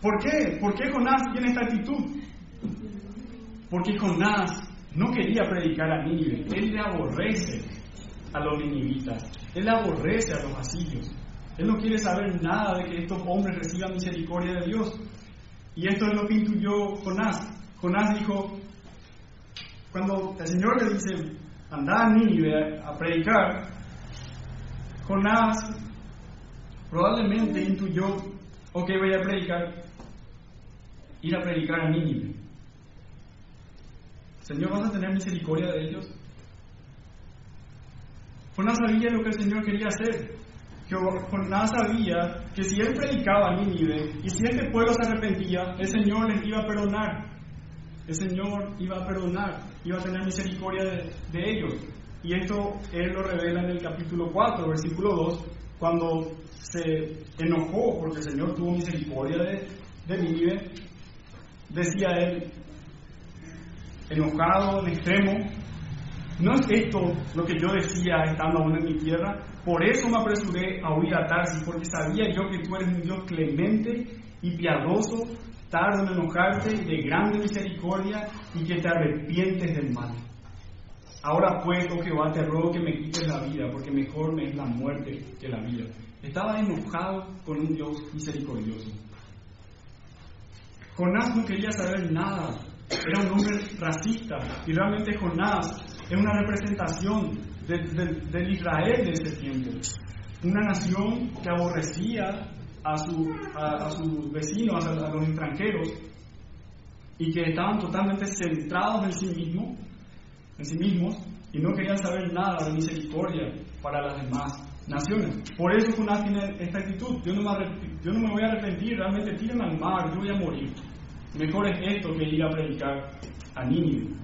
¿Por 0.00 0.22
qué? 0.22 0.56
¿Por 0.60 0.72
qué 0.74 0.88
Jonás 0.92 1.22
tiene 1.32 1.48
esta 1.48 1.62
actitud? 1.62 2.22
Porque 3.68 3.98
Jonás 3.98 4.65
no 4.96 5.12
quería 5.12 5.42
predicar 5.48 5.92
a 5.92 6.02
Nínive. 6.02 6.46
Él 6.54 6.72
le 6.72 6.80
aborrece 6.80 7.60
a 8.32 8.40
los 8.40 8.58
ninivitas. 8.58 9.30
Él 9.54 9.68
aborrece 9.68 10.32
a 10.32 10.42
los 10.42 10.54
asirios. 10.56 11.10
Él 11.58 11.66
no 11.68 11.76
quiere 11.76 11.98
saber 11.98 12.42
nada 12.42 12.78
de 12.78 12.84
que 12.84 12.98
estos 13.02 13.22
hombres 13.26 13.58
reciban 13.58 13.92
misericordia 13.92 14.60
de 14.60 14.66
Dios. 14.66 14.98
Y 15.74 15.86
esto 15.86 16.06
es 16.06 16.14
lo 16.14 16.26
que 16.26 16.34
intuyó 16.34 16.96
Jonás. 16.96 17.46
Jonás 17.76 18.18
dijo, 18.18 18.58
cuando 19.92 20.34
el 20.38 20.46
Señor 20.46 20.82
le 20.82 20.94
dice, 20.94 21.36
anda 21.70 22.04
a 22.04 22.10
Nínive 22.14 22.80
a 22.80 22.96
predicar, 22.96 23.68
Jonás 25.06 25.58
probablemente 26.90 27.62
intuyó, 27.62 28.16
ok, 28.72 28.90
voy 28.98 29.14
a 29.14 29.20
predicar, 29.20 29.84
ir 31.20 31.36
a 31.36 31.40
predicar 31.40 31.80
a 31.80 31.90
Nínive. 31.90 32.35
Señor, 34.46 34.70
¿vas 34.70 34.86
a 34.86 34.92
tener 34.92 35.12
misericordia 35.12 35.72
de 35.72 35.88
ellos? 35.88 36.06
Jonás 38.54 38.78
sabía 38.78 39.10
lo 39.10 39.20
que 39.20 39.30
el 39.30 39.40
Señor 39.40 39.64
quería 39.64 39.88
hacer. 39.88 40.36
Jonás 40.88 41.70
sabía 41.70 42.44
que 42.54 42.62
si 42.62 42.80
él 42.80 42.94
predicaba 42.94 43.48
a 43.48 43.56
Nínive 43.56 44.12
y 44.22 44.30
si 44.30 44.44
este 44.44 44.70
pueblo 44.70 44.92
se 44.92 45.02
arrepentía, 45.02 45.74
el 45.76 45.88
Señor 45.88 46.30
les 46.30 46.46
iba 46.46 46.58
a 46.60 46.64
perdonar. 46.64 47.26
El 48.06 48.14
Señor 48.14 48.76
iba 48.78 48.98
a 48.98 49.04
perdonar, 49.04 49.62
iba 49.84 49.98
a 49.98 50.02
tener 50.02 50.24
misericordia 50.24 50.84
de, 51.32 51.50
ellos. 51.50 51.74
Y 52.22 52.38
esto 52.38 52.74
Él 52.92 53.14
lo 53.14 53.22
revela 53.24 53.64
en 53.64 53.70
el 53.70 53.82
capítulo 53.82 54.30
4, 54.32 54.68
versículo 54.68 55.10
2, 55.16 55.44
cuando 55.80 56.36
se 56.52 57.18
enojó 57.40 57.98
porque 57.98 58.18
el 58.18 58.30
Señor 58.30 58.54
tuvo 58.54 58.74
misericordia 58.74 59.38
de, 59.38 59.66
de 60.06 60.22
Nínive. 60.22 60.70
Decía 61.68 62.10
Él, 62.10 62.52
enojado 64.10 64.80
en 64.82 64.88
extremo, 64.88 65.32
¿no 66.40 66.52
es 66.54 66.66
esto 66.70 67.00
lo 67.34 67.44
que 67.44 67.58
yo 67.58 67.68
decía 67.72 68.22
estando 68.24 68.62
aún 68.62 68.76
en 68.76 68.84
mi 68.84 68.94
tierra? 68.98 69.42
Por 69.64 69.84
eso 69.84 70.08
me 70.08 70.18
apresuré 70.18 70.80
a 70.82 70.94
huir 70.94 71.14
a 71.14 71.26
Tarsis, 71.26 71.62
porque 71.64 71.84
sabía 71.86 72.30
yo 72.32 72.48
que 72.48 72.60
tú 72.60 72.76
eres 72.76 72.88
un 72.88 73.02
Dios 73.02 73.24
clemente 73.26 74.06
y 74.42 74.56
piadoso, 74.56 75.24
tardo 75.70 76.04
en 76.04 76.12
enojarte, 76.12 76.70
de 76.84 77.02
grande 77.02 77.40
misericordia 77.40 78.28
y 78.54 78.64
que 78.64 78.76
te 78.76 78.88
arrepientes 78.88 79.74
del 79.74 79.92
mal. 79.92 80.12
Ahora 81.22 81.60
pues, 81.64 81.88
oh 81.90 82.00
Jehová, 82.00 82.30
te 82.30 82.44
ruego 82.44 82.70
que 82.70 82.78
me 82.78 82.96
quites 82.96 83.26
la 83.26 83.40
vida, 83.40 83.68
porque 83.72 83.90
mejor 83.90 84.32
me 84.32 84.44
es 84.44 84.54
la 84.54 84.64
muerte 84.64 85.20
que 85.40 85.48
la 85.48 85.60
vida. 85.60 85.84
Estaba 86.22 86.60
enojado 86.60 87.26
con 87.44 87.58
un 87.58 87.74
Dios 87.74 87.98
misericordioso. 88.14 88.90
Jonás 90.96 91.34
no 91.36 91.44
quería 91.44 91.72
saber 91.72 92.12
nada, 92.12 92.56
era 92.88 93.20
un 93.20 93.32
hombre 93.32 93.58
racista, 93.78 94.36
y 94.66 94.72
realmente 94.72 95.16
Jonás 95.18 95.84
es 96.08 96.18
una 96.18 96.32
representación 96.40 97.32
del 97.66 98.50
Israel 98.52 99.04
de 99.04 99.10
ese 99.12 99.36
tiempo. 99.36 99.70
Una 100.44 100.68
nación 100.68 101.30
que 101.42 101.50
aborrecía 101.50 102.52
a, 102.84 102.96
su, 102.96 103.28
a, 103.56 103.90
sus 103.90 104.30
vecinos, 104.30 104.86
a, 104.86 104.92
los 104.94 105.28
extranjeros, 105.28 105.88
y 107.18 107.32
que 107.32 107.42
estaban 107.42 107.78
totalmente 107.78 108.26
centrados 108.26 109.04
en 109.06 109.12
sí 109.12 109.26
mismos, 109.34 109.78
en 110.58 110.64
sí 110.64 110.78
mismos, 110.78 111.16
y 111.52 111.58
no 111.58 111.72
querían 111.74 111.98
saber 111.98 112.32
nada 112.32 112.66
de 112.66 112.72
misericordia 112.74 113.52
para 113.82 114.02
las 114.02 114.22
demás 114.22 114.52
naciones. 114.86 115.50
Por 115.56 115.74
eso 115.74 115.90
Jonás 115.96 116.22
tiene 116.22 116.56
esta 116.60 116.78
actitud. 116.78 117.16
Yo 117.24 117.32
no, 117.32 117.42
me, 117.58 117.66
yo 118.02 118.12
no 118.12 118.20
me 118.20 118.32
voy 118.32 118.42
a 118.42 118.46
arrepentir, 118.52 118.96
realmente 118.96 119.34
tírenme 119.34 119.64
al 119.64 119.78
mar, 119.78 120.12
yo 120.12 120.20
voy 120.20 120.28
a 120.28 120.34
morir. 120.34 120.72
Mejor 121.38 121.68
es 121.68 121.96
esto 121.96 122.12
que 122.14 122.24
ir 122.24 122.42
a 122.42 122.50
predicar 122.50 123.10
a 123.54 123.64
Nínive. 123.64 124.14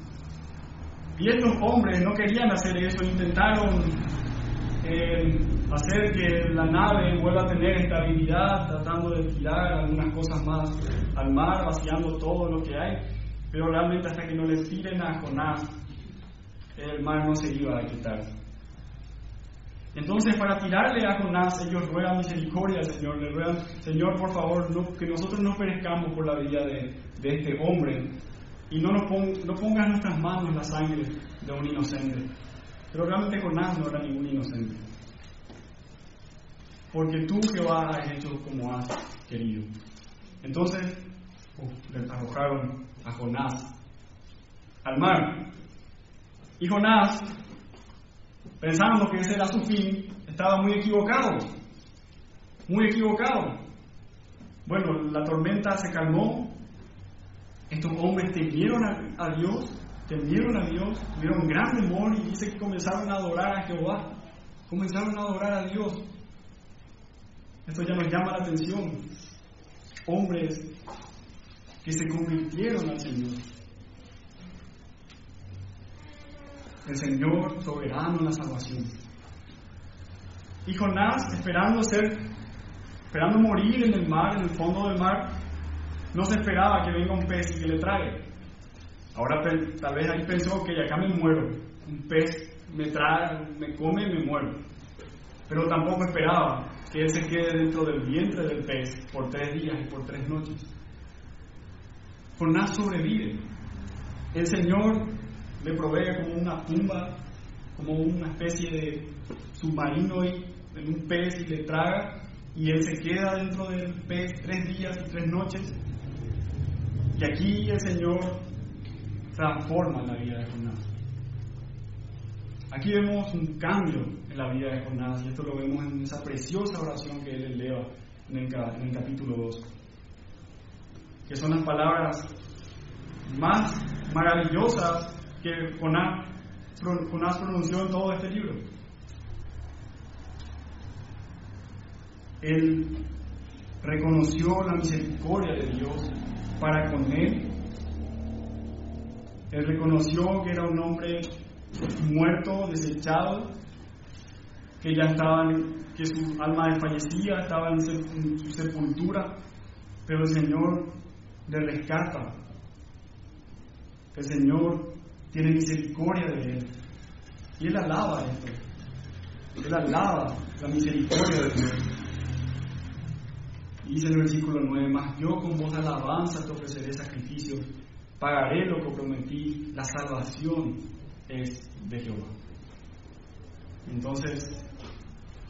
Y 1.18 1.28
estos 1.28 1.54
hombres 1.60 2.02
no 2.02 2.14
querían 2.14 2.50
hacer 2.50 2.76
eso, 2.78 3.04
intentaron 3.04 3.84
eh, 4.84 5.38
hacer 5.70 6.10
que 6.12 6.48
la 6.54 6.64
nave 6.64 7.18
vuelva 7.20 7.42
a 7.42 7.46
tener 7.46 7.82
estabilidad, 7.82 8.66
tratando 8.68 9.10
de 9.10 9.24
tirar 9.34 9.72
algunas 9.74 10.14
cosas 10.14 10.44
más 10.44 11.14
al 11.16 11.32
mar, 11.32 11.64
vaciando 11.66 12.18
todo 12.18 12.50
lo 12.50 12.62
que 12.62 12.76
hay, 12.76 12.96
pero 13.50 13.68
realmente 13.70 14.08
hasta 14.08 14.26
que 14.26 14.34
no 14.34 14.44
le 14.44 14.64
tiren 14.64 15.00
a 15.02 15.20
Jonás, 15.20 15.62
el 16.78 17.02
mar 17.02 17.26
no 17.26 17.34
se 17.34 17.54
iba 17.54 17.78
a 17.78 17.86
quitar. 17.86 18.41
Entonces, 19.94 20.36
para 20.36 20.58
tirarle 20.58 21.06
a 21.06 21.20
Jonás, 21.20 21.66
ellos 21.66 21.86
ruegan 21.88 22.18
misericordia 22.18 22.82
Señor, 22.82 23.20
le 23.20 23.30
ruegan, 23.30 23.58
Señor, 23.82 24.16
por 24.18 24.32
favor, 24.32 24.96
que 24.98 25.06
nosotros 25.06 25.40
no 25.40 25.54
perezcamos 25.54 26.12
por 26.14 26.26
la 26.26 26.40
vida 26.40 26.64
de, 26.64 26.96
este 27.22 27.58
hombre 27.60 28.10
y 28.70 28.80
no, 28.80 28.90
nos 28.90 29.02
no 29.44 29.54
pongas 29.54 29.84
en 29.84 29.90
nuestras 29.90 30.18
manos 30.18 30.54
la 30.54 30.64
sangre 30.64 31.04
de 31.42 31.52
un 31.52 31.66
inocente. 31.66 32.24
Pero 32.90 33.04
realmente 33.04 33.40
Jonás 33.40 33.78
no 33.78 33.88
era 33.88 34.02
ningún 34.02 34.26
inocente 34.26 34.92
porque 36.92 37.24
tú 37.26 37.40
Jehová 37.54 37.88
has 37.88 38.10
hecho 38.12 38.38
como 38.42 38.72
has 38.72 38.86
querido. 39.28 39.64
Entonces 40.42 40.82
le 41.92 42.10
arrojaron 42.10 42.84
a 43.04 43.12
Jonás 43.12 43.74
al 44.84 44.98
mar. 44.98 45.52
Y 46.60 46.68
Jonás, 46.68 47.20
pensando 48.62 49.10
que 49.10 49.18
ese 49.18 49.34
era 49.34 49.46
su 49.48 49.60
fin, 49.62 50.06
estaba 50.28 50.62
muy 50.62 50.74
equivocado, 50.74 51.36
muy 52.68 52.86
equivocado. 52.86 53.58
Bueno, 54.66 55.02
la 55.10 55.24
tormenta 55.24 55.76
se 55.76 55.90
calmó, 55.90 56.48
estos 57.68 57.90
hombres 57.98 58.30
temieron 58.32 58.84
a, 58.84 59.24
a 59.24 59.34
Dios, 59.34 59.68
temieron 60.06 60.56
a 60.62 60.66
Dios, 60.66 60.96
tuvieron 61.16 61.48
gran 61.48 61.76
temor 61.76 62.16
y 62.16 62.30
dice 62.30 62.52
que 62.52 62.58
comenzaron 62.58 63.10
a 63.10 63.16
adorar 63.16 63.58
a 63.58 63.62
Jehová, 63.66 64.12
comenzaron 64.70 65.18
a 65.18 65.22
adorar 65.22 65.52
a 65.54 65.64
Dios. 65.64 66.00
Esto 67.66 67.82
ya 67.82 67.96
nos 67.96 68.12
llama 68.12 68.38
la 68.38 68.44
atención. 68.44 68.92
Hombres 70.06 70.60
que 71.84 71.92
se 71.92 72.06
convirtieron 72.06 72.90
al 72.90 73.00
Señor. 73.00 73.61
El 76.88 76.96
Señor 76.96 77.62
soberano 77.62 78.18
en 78.18 78.24
la 78.24 78.32
salvación. 78.32 78.84
Y 80.66 80.74
Jonás, 80.74 81.32
esperando 81.32 81.82
ser, 81.82 82.04
esperando 83.06 83.38
morir 83.38 83.84
en 83.84 83.94
el 83.94 84.08
mar, 84.08 84.36
en 84.36 84.44
el 84.44 84.50
fondo 84.50 84.88
del 84.88 84.98
mar, 84.98 85.30
no 86.14 86.24
se 86.24 86.34
esperaba 86.34 86.84
que 86.84 86.92
venga 86.92 87.14
un 87.14 87.26
pez 87.26 87.56
y 87.56 87.60
que 87.60 87.68
le 87.68 87.78
trague. 87.78 88.22
Ahora 89.14 89.42
tal 89.42 89.94
vez 89.94 90.08
ahí 90.08 90.24
pensó 90.26 90.62
que 90.64 90.72
acá 90.82 90.96
me 90.96 91.08
muero. 91.14 91.48
Un 91.88 92.08
pez 92.08 92.52
me 92.74 92.90
trae, 92.90 93.46
me 93.58 93.74
come 93.74 94.04
y 94.04 94.14
me 94.14 94.24
muero. 94.24 94.52
Pero 95.48 95.66
tampoco 95.68 96.04
esperaba 96.04 96.68
que 96.92 97.02
él 97.02 97.08
se 97.08 97.26
quede 97.26 97.58
dentro 97.58 97.84
del 97.84 98.00
vientre 98.06 98.46
del 98.46 98.64
pez 98.64 99.06
por 99.12 99.28
tres 99.30 99.60
días 99.60 99.76
y 99.80 99.90
por 99.90 100.04
tres 100.04 100.28
noches. 100.28 100.62
Jonás 102.38 102.74
sobrevive. 102.74 103.38
El 104.34 104.46
Señor 104.46 105.08
le 105.64 105.74
provee 105.74 106.22
como 106.22 106.40
una 106.40 106.64
tumba, 106.64 107.16
como 107.76 107.94
una 107.94 108.28
especie 108.28 108.70
de 108.70 109.08
submarino 109.52 110.24
en 110.24 110.88
un 110.88 111.06
pez 111.06 111.40
y 111.40 111.46
le 111.46 111.64
traga 111.64 112.22
y 112.54 112.70
él 112.70 112.82
se 112.82 113.00
queda 113.00 113.36
dentro 113.36 113.66
del 113.70 113.94
pez 114.02 114.32
tres 114.42 114.76
días 114.76 114.98
y 115.06 115.10
tres 115.10 115.26
noches. 115.26 115.74
Y 117.18 117.24
aquí 117.24 117.70
el 117.70 117.80
Señor 117.80 118.20
transforma 119.34 120.02
la 120.02 120.16
vida 120.16 120.38
de 120.38 120.46
Jonás. 120.50 120.88
Aquí 122.72 122.90
vemos 122.92 123.32
un 123.34 123.58
cambio 123.58 124.00
en 124.30 124.36
la 124.36 124.52
vida 124.52 124.74
de 124.74 124.84
Jonás 124.84 125.22
y 125.24 125.28
esto 125.28 125.42
lo 125.42 125.56
vemos 125.56 125.84
en 125.84 126.02
esa 126.02 126.22
preciosa 126.22 126.80
oración 126.80 127.22
que 127.22 127.30
él 127.30 127.52
eleva 127.52 127.86
en 128.28 128.38
el, 128.38 128.54
en 128.54 128.82
el 128.88 128.94
capítulo 128.94 129.36
2, 129.36 129.64
que 131.28 131.36
son 131.36 131.50
las 131.50 131.64
palabras 131.64 132.26
más 133.38 133.84
maravillosas 134.14 135.21
que 135.42 135.50
Jonás, 135.80 136.26
pronunció 137.38 137.86
todo 137.88 138.12
este 138.12 138.30
libro. 138.30 138.54
Él 142.40 142.86
reconoció 143.82 144.62
la 144.64 144.74
misericordia 144.74 145.54
de 145.54 145.78
Dios 145.78 146.10
para 146.60 146.90
con 146.90 147.12
él. 147.12 147.48
Él 149.50 149.66
reconoció 149.66 150.42
que 150.42 150.50
era 150.50 150.68
un 150.68 150.78
hombre 150.78 151.20
muerto, 152.04 152.68
desechado, 152.68 153.50
que 154.80 154.94
ya 154.94 155.04
estaba, 155.04 155.48
que 155.96 156.06
su 156.06 156.42
alma 156.42 156.68
desfallecía, 156.70 157.38
estaba 157.40 157.70
en 157.70 157.80
su 157.80 158.50
sepultura, 158.50 159.36
pero 160.06 160.20
el 160.20 160.28
Señor 160.28 160.92
le 161.48 161.60
rescata. 161.60 162.34
El 164.16 164.24
Señor 164.24 164.92
tiene 165.32 165.52
misericordia 165.52 166.26
de 166.26 166.58
él. 166.58 166.66
Y 167.60 167.66
él 167.68 167.76
alaba 167.76 168.22
esto. 168.22 168.52
Él 169.56 169.74
alaba 169.74 170.36
la 170.60 170.68
misericordia 170.68 171.42
de 171.42 171.50
Dios. 171.50 171.72
Dice 173.86 174.06
en 174.06 174.12
el 174.12 174.18
versículo 174.20 174.60
9, 174.62 174.88
más 174.88 175.18
yo 175.18 175.28
con 175.36 175.58
voz 175.58 175.72
de 175.72 175.78
alabanza 175.78 176.44
te 176.44 176.52
ofreceré 176.52 176.92
sacrificios, 176.92 177.60
pagaré 178.18 178.66
lo 178.66 178.80
que 178.80 178.94
prometí, 178.94 179.72
la 179.74 179.84
salvación 179.84 180.78
es 181.28 181.68
de 181.88 182.00
Jehová. 182.00 182.28
Entonces 183.90 184.64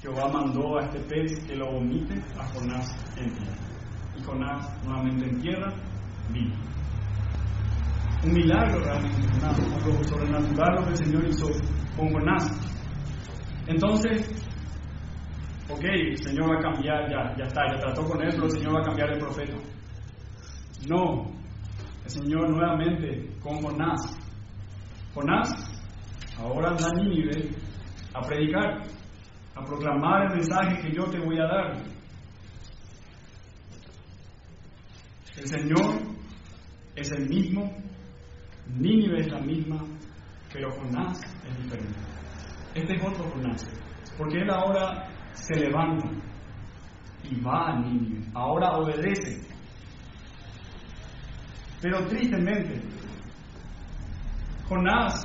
Jehová 0.01 0.29
mandó 0.33 0.79
a 0.79 0.87
este 0.87 0.99
pez 1.01 1.39
que 1.47 1.55
lo 1.55 1.73
vomite 1.73 2.15
a 2.37 2.45
Jonás 2.49 2.91
en 3.17 3.33
tierra. 3.35 3.57
Y 4.19 4.23
Jonás 4.23 4.85
nuevamente 4.85 5.27
en 5.27 5.41
tierra 5.41 5.73
vive. 6.33 6.55
Un 8.25 8.33
milagro 8.33 8.79
realmente, 8.79 9.45
algo 9.45 10.05
sobrenatural 10.05 10.77
lo 10.77 10.85
que 10.85 10.91
el 10.91 10.97
Señor 10.97 11.25
hizo 11.27 11.47
con 11.97 12.13
Jonás. 12.13 12.51
Entonces, 13.67 14.29
ok, 15.69 15.83
el 15.83 16.19
Señor 16.19 16.53
va 16.53 16.59
a 16.59 16.63
cambiar, 16.63 17.11
ya, 17.11 17.35
ya 17.37 17.45
está, 17.45 17.63
ya 17.73 17.79
trató 17.81 18.05
con 18.05 18.23
él, 18.23 18.33
el 18.33 18.51
Señor 18.51 18.77
va 18.77 18.81
a 18.81 18.85
cambiar 18.85 19.13
el 19.13 19.19
profeta. 19.19 19.55
No, 20.89 21.33
el 22.05 22.11
Señor 22.11 22.51
nuevamente 22.51 23.29
con 23.41 23.61
Jonás. 23.61 24.01
Jonás 25.15 25.51
ahora 26.39 26.71
anda 26.71 26.87
a 26.87 26.95
Nínive 26.95 27.51
a 28.15 28.21
predicar, 28.21 28.83
a 29.55 29.65
proclamar 29.65 30.27
el 30.27 30.37
mensaje 30.37 30.81
que 30.81 30.95
yo 30.95 31.05
te 31.05 31.19
voy 31.19 31.39
a 31.39 31.45
dar. 31.45 31.83
El 35.37 35.47
Señor 35.47 36.03
es 36.95 37.11
el 37.13 37.29
mismo, 37.29 37.71
Nínive 38.69 39.21
es 39.21 39.29
la 39.31 39.41
misma, 39.41 39.85
pero 40.53 40.71
Jonás 40.73 41.21
es 41.47 41.63
diferente. 41.63 41.99
Este 42.75 42.97
es 42.97 43.03
otro 43.05 43.31
Jonás, 43.31 43.65
porque 44.17 44.39
él 44.39 44.51
ahora 44.51 45.09
se 45.33 45.55
levanta 45.61 46.09
y 47.31 47.41
va 47.41 47.71
a 47.71 47.81
Nínive, 47.81 48.27
ahora 48.35 48.77
obedece. 48.77 49.47
Pero 51.81 52.07
tristemente, 52.07 52.81
Jonás 54.69 55.25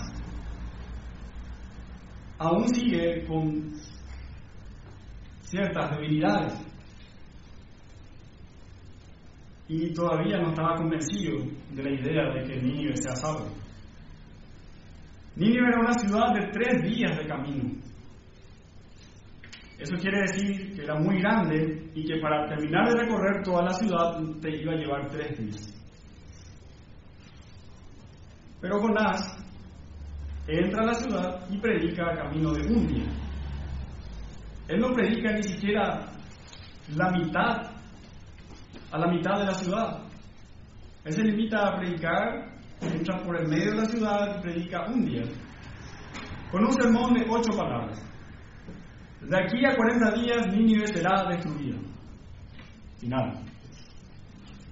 aún 2.39 2.67
sigue 2.69 3.25
con 3.25 3.71
ciertas 5.41 5.91
debilidades 5.91 6.53
y 9.67 9.93
todavía 9.93 10.37
no 10.39 10.49
estaba 10.49 10.75
convencido 10.75 11.39
de 11.71 11.83
la 11.83 11.89
idea 11.89 12.33
de 12.33 12.43
que 12.47 12.61
Nínive 12.61 12.95
sea 12.97 13.15
salvo. 13.15 13.47
Nínive 15.35 15.67
era 15.67 15.79
una 15.79 15.93
ciudad 15.93 16.33
de 16.33 16.47
tres 16.51 16.83
días 16.83 17.17
de 17.17 17.27
camino. 17.27 17.69
Eso 19.77 19.95
quiere 19.97 20.21
decir 20.21 20.75
que 20.75 20.83
era 20.83 20.95
muy 20.95 21.19
grande 21.19 21.91
y 21.93 22.03
que 22.03 22.19
para 22.19 22.47
terminar 22.47 22.89
de 22.89 23.01
recorrer 23.01 23.43
toda 23.43 23.63
la 23.63 23.73
ciudad 23.73 24.19
te 24.41 24.57
iba 24.59 24.73
a 24.73 24.77
llevar 24.77 25.07
tres 25.09 25.37
días. 25.37 25.73
Pero 28.59 28.79
Jonás 28.79 29.37
entra 30.47 30.81
a 30.81 30.85
la 30.87 30.93
ciudad 30.95 31.47
y 31.51 31.59
predica 31.59 32.11
a 32.11 32.15
camino 32.15 32.51
de 32.53 32.67
un 32.73 32.87
día. 32.87 33.05
Él 34.67 34.79
no 34.79 34.93
predica 34.93 35.31
ni 35.33 35.43
siquiera 35.43 36.07
la 36.95 37.11
mitad, 37.11 37.76
a 38.97 38.99
la 38.99 39.07
mitad 39.07 39.37
de 39.37 39.45
la 39.45 39.53
ciudad. 39.53 39.99
Él 41.05 41.13
se 41.13 41.23
limita 41.23 41.67
a 41.67 41.77
predicar, 41.77 42.49
entra 42.81 43.23
por 43.23 43.39
el 43.39 43.47
medio 43.47 43.71
de 43.71 43.77
la 43.77 43.85
ciudad 43.85 44.41
predica 44.41 44.87
un 44.87 45.05
día, 45.05 45.23
con 46.51 46.65
un 46.65 46.73
sermón 46.73 47.13
de 47.13 47.25
ocho 47.29 47.55
palabras. 47.55 48.03
De 49.21 49.37
aquí 49.37 49.65
a 49.65 49.75
40 49.75 50.11
días 50.11 50.47
Nínive 50.47 50.87
será 50.87 51.25
destruida. 51.29 51.77
Final. 52.97 53.39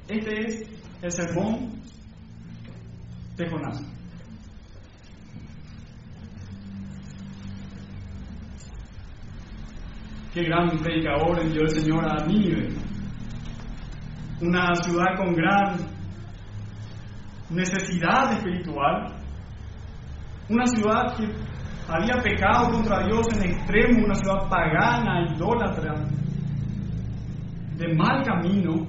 Este 0.08 0.40
es 0.46 0.70
el 1.02 1.12
sermón 1.12 1.82
de 3.38 3.50
Jonás. 3.50 3.82
Qué 10.34 10.44
gran 10.44 10.70
predicador 10.78 11.40
envió 11.40 11.62
el 11.62 11.70
Señor 11.70 12.06
a 12.06 12.26
Nínive, 12.26 12.70
una 14.42 14.76
ciudad 14.76 15.16
con 15.18 15.34
gran 15.34 15.78
necesidad 17.50 18.34
espiritual, 18.34 19.14
una 20.50 20.66
ciudad 20.66 21.16
que 21.16 21.28
había 21.88 22.22
pecado 22.22 22.72
contra 22.72 23.06
Dios 23.06 23.28
en 23.36 23.52
extremo, 23.52 24.06
una 24.06 24.16
ciudad 24.16 24.50
pagana, 24.50 25.34
idólatra, 25.34 25.94
de 27.78 27.94
mal 27.96 28.24
camino, 28.24 28.88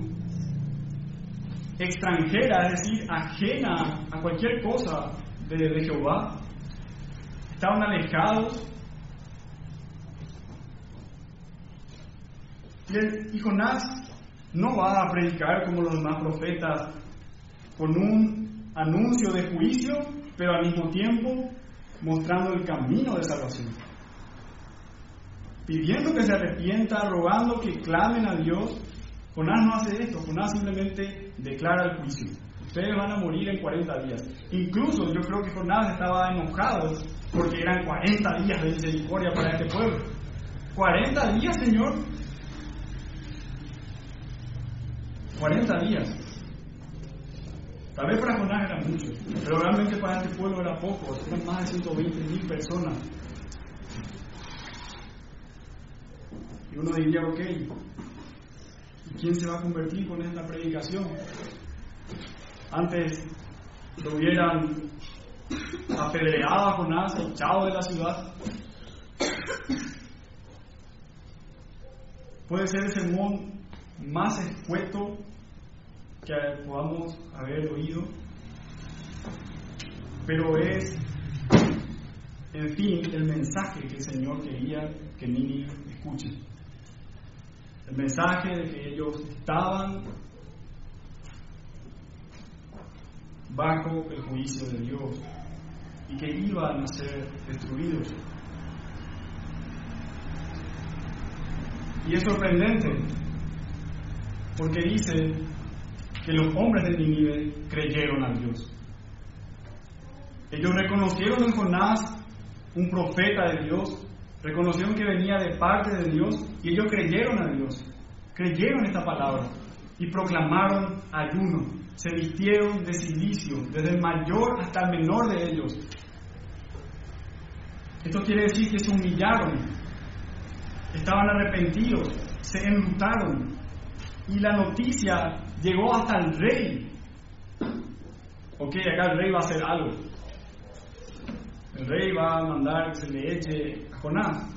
extranjera, 1.79 2.67
es 2.69 2.83
decir, 2.83 3.07
ajena 3.11 4.01
a 4.11 4.21
cualquier 4.21 4.63
cosa 4.63 5.13
de, 5.49 5.85
Jehová. 5.85 6.41
Estaban 7.55 7.83
alejados 7.83 8.67
Y, 12.89 13.41
Jonás 13.41 13.83
no 14.57 14.75
va 14.75 15.03
a 15.03 15.11
predicar 15.11 15.65
como 15.67 15.83
los 15.83 15.93
demás 15.93 16.17
profetas 16.21 16.89
con 17.77 17.91
un 17.91 18.73
anuncio 18.75 19.31
de 19.33 19.51
juicio, 19.51 19.95
pero 20.37 20.55
al 20.55 20.67
mismo 20.67 20.89
tiempo 20.89 21.51
mostrando 22.01 22.55
el 22.55 22.65
camino 22.65 23.15
de 23.17 23.25
salvación. 23.25 23.69
Pidiendo 25.67 26.15
que 26.15 26.23
se 26.23 26.33
arrepienta, 26.33 27.09
rogando 27.09 27.61
que 27.61 27.73
clamen 27.81 28.27
a 28.29 28.37
Dios. 28.37 28.81
Jonás 29.35 29.67
no 29.67 29.75
hace 29.75 30.03
esto, 30.03 30.21
Jonás 30.21 30.53
simplemente 30.53 31.33
declara 31.37 31.91
el 31.91 31.99
juicio. 31.99 32.31
Ustedes 32.67 32.97
van 32.97 33.13
a 33.13 33.19
morir 33.19 33.49
en 33.49 33.61
40 33.61 34.03
días. 34.05 34.23
Incluso 34.53 35.05
yo 35.13 35.21
creo 35.21 35.43
que 35.43 35.51
Jonás 35.53 35.93
estaba 35.93 36.31
enojado 36.31 36.93
porque 37.33 37.61
eran 37.61 37.85
40 37.85 38.43
días 38.45 38.63
de 38.63 38.71
misericordia 38.71 39.31
para 39.35 39.51
este 39.51 39.67
pueblo. 39.67 39.99
40 40.75 41.33
días, 41.33 41.57
Señor, 41.59 41.95
40 45.39 45.79
días. 45.81 46.09
Tal 47.95 48.07
vez 48.09 48.21
para 48.21 48.39
Jonás 48.39 48.71
era 48.71 48.81
mucho, 48.85 49.07
pero 49.43 49.59
realmente 49.59 49.97
para 49.97 50.23
este 50.23 50.37
pueblo 50.37 50.61
era 50.61 50.79
poco, 50.79 51.17
eran 51.27 51.47
más 51.47 51.61
de 51.61 51.79
120 51.79 52.19
mil 52.25 52.47
personas. 52.47 52.99
Y 56.73 56.79
uno 56.79 56.91
diría, 56.95 57.23
ok, 57.23 57.41
¿y 59.07 59.15
quién 59.19 59.35
se 59.35 59.47
va 59.47 59.59
a 59.59 59.63
convertir 59.63 60.07
con 60.07 60.21
esta 60.21 60.47
predicación? 60.47 61.07
Antes 62.71 63.25
lo 64.05 64.15
hubieran 64.15 64.91
apedreado 65.99 66.67
a 66.67 66.73
Jonás, 66.73 67.15
echado 67.19 67.65
de 67.65 67.73
la 67.73 67.83
ciudad. 67.83 68.35
Puede 72.47 72.67
ser 72.67 72.85
el 72.85 72.93
sermón 72.93 73.57
más 73.99 74.39
escueto 74.45 75.17
que 76.25 76.35
podamos 76.67 77.17
haber 77.35 77.73
oído. 77.73 78.03
pero 80.27 80.57
es, 80.59 80.99
en 82.53 82.69
fin, 82.71 83.01
el 83.13 83.25
mensaje 83.27 83.81
que 83.87 83.95
el 83.95 84.03
Señor 84.03 84.43
quería 84.43 84.93
que 85.17 85.27
Nínive 85.29 85.73
escuche. 85.89 86.29
El 87.87 87.97
mensaje 87.97 88.49
de 88.49 88.71
que 88.71 88.89
ellos 88.89 89.21
estaban 89.29 90.03
bajo 93.51 94.11
el 94.11 94.21
juicio 94.23 94.67
de 94.69 94.79
Dios 94.79 95.21
y 96.09 96.17
que 96.17 96.27
iban 96.27 96.83
a 96.83 96.87
ser 96.89 97.25
destruidos. 97.47 98.13
Y 102.09 102.15
es 102.15 102.23
sorprendente 102.25 102.89
porque 104.57 104.81
dice 104.89 105.13
que 106.25 106.33
los 106.33 106.55
hombres 106.57 106.85
de 106.85 106.99
Nínive 106.99 107.55
creyeron 107.69 108.25
a 108.25 108.33
Dios. 108.33 108.73
Ellos 110.51 110.73
reconocieron 110.75 111.43
en 111.45 111.53
Jonás 111.53 112.01
un 112.75 112.91
profeta 112.91 113.53
de 113.53 113.65
Dios, 113.65 114.07
reconocieron 114.43 114.95
que 114.95 115.05
venía 115.05 115.37
de 115.39 115.57
parte 115.57 115.95
de 115.97 116.11
Dios 116.11 116.35
y 116.63 116.71
ellos 116.71 116.87
creyeron 116.91 117.43
a 117.43 117.53
Dios, 117.53 117.85
creyeron 118.35 118.87
esta 118.87 119.05
palabra 119.05 119.49
y 119.99 120.11
proclamaron 120.11 121.01
ayuno, 121.13 121.67
se 121.95 122.11
vistieron 122.11 122.85
de 122.85 122.93
silicio, 122.93 123.57
desde 123.73 123.95
el 123.95 124.01
mayor 124.01 124.61
hasta 124.61 124.81
el 124.83 124.99
menor 124.99 125.29
de 125.29 125.51
ellos. 125.51 125.79
Esto 128.05 128.21
quiere 128.23 128.43
decir 128.43 128.71
que 128.71 128.79
se 128.79 128.91
humillaron, 128.91 129.55
estaban 130.95 131.29
arrepentidos, 131.29 132.09
se 132.41 132.63
enlutaron 132.65 133.56
y 134.29 134.39
la 134.39 134.57
noticia 134.57 135.37
llegó 135.63 135.95
hasta 135.95 136.19
el 136.19 136.39
rey. 136.39 136.91
Ok, 138.59 138.75
acá 138.77 139.13
el 139.13 139.19
rey 139.19 139.31
va 139.31 139.39
a 139.39 139.45
hacer 139.45 139.63
algo. 139.63 139.91
El 141.77 141.87
rey 141.87 142.13
va 142.13 142.39
a 142.39 142.45
mandar 142.45 142.89
que 142.91 142.95
se 142.95 143.11
le 143.11 143.35
eche 143.35 143.87
a 143.93 143.99
Jonás. 143.99 144.57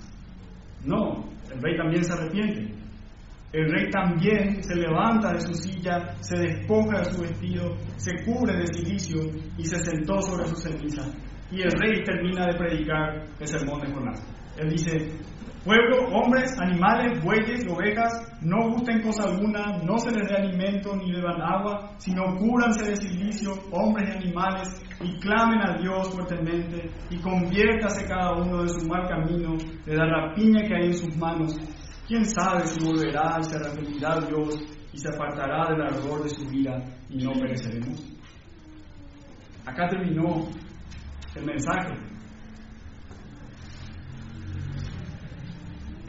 No, 0.85 1.25
el 1.53 1.61
rey 1.61 1.75
también 1.77 2.03
se 2.03 2.13
arrepiente. 2.13 2.79
El 3.51 3.69
rey 3.71 3.89
también 3.89 4.63
se 4.63 4.75
levanta 4.75 5.33
de 5.33 5.41
su 5.41 5.53
silla, 5.53 6.15
se 6.21 6.37
despoja 6.37 6.99
de 6.99 7.05
su 7.05 7.21
vestido, 7.21 7.75
se 7.97 8.23
cubre 8.23 8.55
de 8.55 8.67
silicio 8.67 9.21
y 9.57 9.65
se 9.65 9.79
sentó 9.79 10.21
sobre 10.21 10.45
su 10.45 10.55
ceniza. 10.55 11.03
Y 11.51 11.61
el 11.61 11.71
rey 11.71 12.03
termina 12.03 12.45
de 12.45 12.57
predicar 12.57 13.25
el 13.39 13.47
sermón 13.47 13.81
de 13.81 13.91
Jonás. 13.91 14.28
Él 14.59 14.69
dice, 14.69 15.11
Pueblo, 15.63 16.07
hombres, 16.13 16.57
animales, 16.57 17.21
bueyes 17.21 17.65
ovejas, 17.69 18.13
no 18.41 18.69
gusten 18.71 19.01
cosa 19.01 19.23
alguna, 19.23 19.77
no 19.83 19.97
se 19.99 20.09
les 20.09 20.27
dé 20.29 20.35
alimento 20.35 20.95
ni 20.95 21.11
beban 21.11 21.41
agua, 21.41 21.95
sino 21.97 22.33
cúranse 22.37 22.89
de 22.89 22.95
silicio, 22.95 23.51
hombres 23.71 24.09
y 24.09 24.17
animales, 24.17 24.81
y 25.01 25.19
clamen 25.19 25.61
a 25.61 25.77
Dios 25.77 26.09
fuertemente, 26.13 26.89
y 27.09 27.17
conviértase 27.17 28.05
cada 28.07 28.33
uno 28.41 28.63
de 28.63 28.69
su 28.69 28.87
mal 28.87 29.05
camino, 29.07 29.57
de 29.85 29.95
la 29.95 30.05
rapiña 30.05 30.61
que 30.63 30.75
hay 30.75 30.85
en 30.87 30.93
sus 30.93 31.15
manos. 31.17 31.53
Quién 32.07 32.23
sabe 32.23 32.65
si 32.65 32.83
volverá 32.83 33.37
y 33.39 33.43
se 33.43 33.57
arrepentirá 33.57 34.19
Dios 34.21 34.61
y 34.93 34.97
se 34.97 35.09
apartará 35.09 35.67
del 35.69 35.81
ardor 35.81 36.23
de 36.23 36.29
su 36.29 36.49
vida 36.49 36.83
y 37.09 37.23
no 37.23 37.33
pereceremos. 37.33 38.01
Acá 39.65 39.87
terminó 39.89 40.47
el 41.35 41.45
mensaje. 41.45 42.08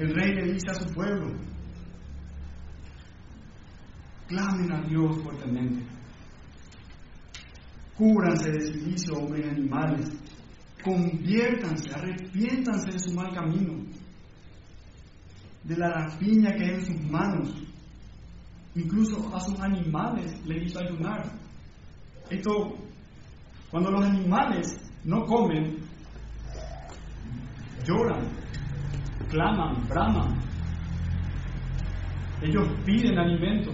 El 0.00 0.14
rey 0.14 0.32
le 0.32 0.54
dice 0.54 0.70
a 0.70 0.74
su 0.74 0.94
pueblo, 0.94 1.30
clamen 4.28 4.72
a 4.72 4.80
Dios 4.80 5.14
fuertemente, 5.22 5.84
cúbranse 7.98 8.50
de 8.50 8.60
silicio, 8.62 9.18
hombres 9.18 9.44
y 9.44 9.50
animales, 9.50 10.08
conviértanse, 10.82 11.90
arrepiéntanse 11.92 12.92
de 12.92 12.98
su 12.98 13.12
mal 13.12 13.30
camino, 13.34 13.84
de 15.64 15.76
la 15.76 15.90
rapiña 15.90 16.54
que 16.54 16.64
hay 16.64 16.74
en 16.76 16.86
sus 16.86 17.02
manos, 17.02 17.54
incluso 18.76 19.36
a 19.36 19.40
sus 19.40 19.60
animales 19.60 20.34
le 20.46 20.64
hizo 20.64 20.78
ayunar. 20.78 21.30
Esto, 22.30 22.74
cuando 23.70 23.90
los 23.90 24.02
animales 24.02 24.80
no 25.04 25.26
comen, 25.26 25.76
lloran, 27.84 28.40
claman, 29.30 29.86
braman. 29.88 30.38
Ellos 32.42 32.68
piden 32.84 33.18
alimento. 33.18 33.70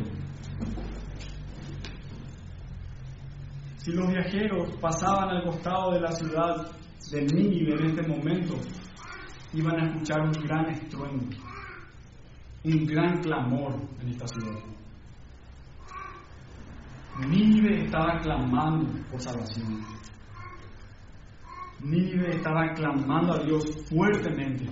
Si 3.78 3.92
los 3.92 4.08
viajeros 4.08 4.76
pasaban 4.80 5.30
al 5.30 5.44
costado 5.44 5.92
de 5.92 6.00
la 6.00 6.10
ciudad 6.12 6.70
de 7.10 7.22
Nínive 7.22 7.74
en 7.74 7.86
este 7.86 8.08
momento, 8.08 8.54
iban 9.52 9.80
a 9.80 9.86
escuchar 9.86 10.20
un 10.22 10.32
gran 10.32 10.68
estruendo, 10.70 11.36
un 12.64 12.86
gran 12.86 13.22
clamor 13.22 13.76
en 14.00 14.08
esta 14.08 14.26
ciudad. 14.26 14.58
Nínive 17.28 17.84
estaba 17.84 18.18
clamando 18.18 18.92
por 19.10 19.20
salvación. 19.20 19.80
Nínive 21.80 22.36
estaba 22.36 22.72
clamando 22.74 23.34
a 23.34 23.38
Dios 23.44 23.64
fuertemente 23.88 24.66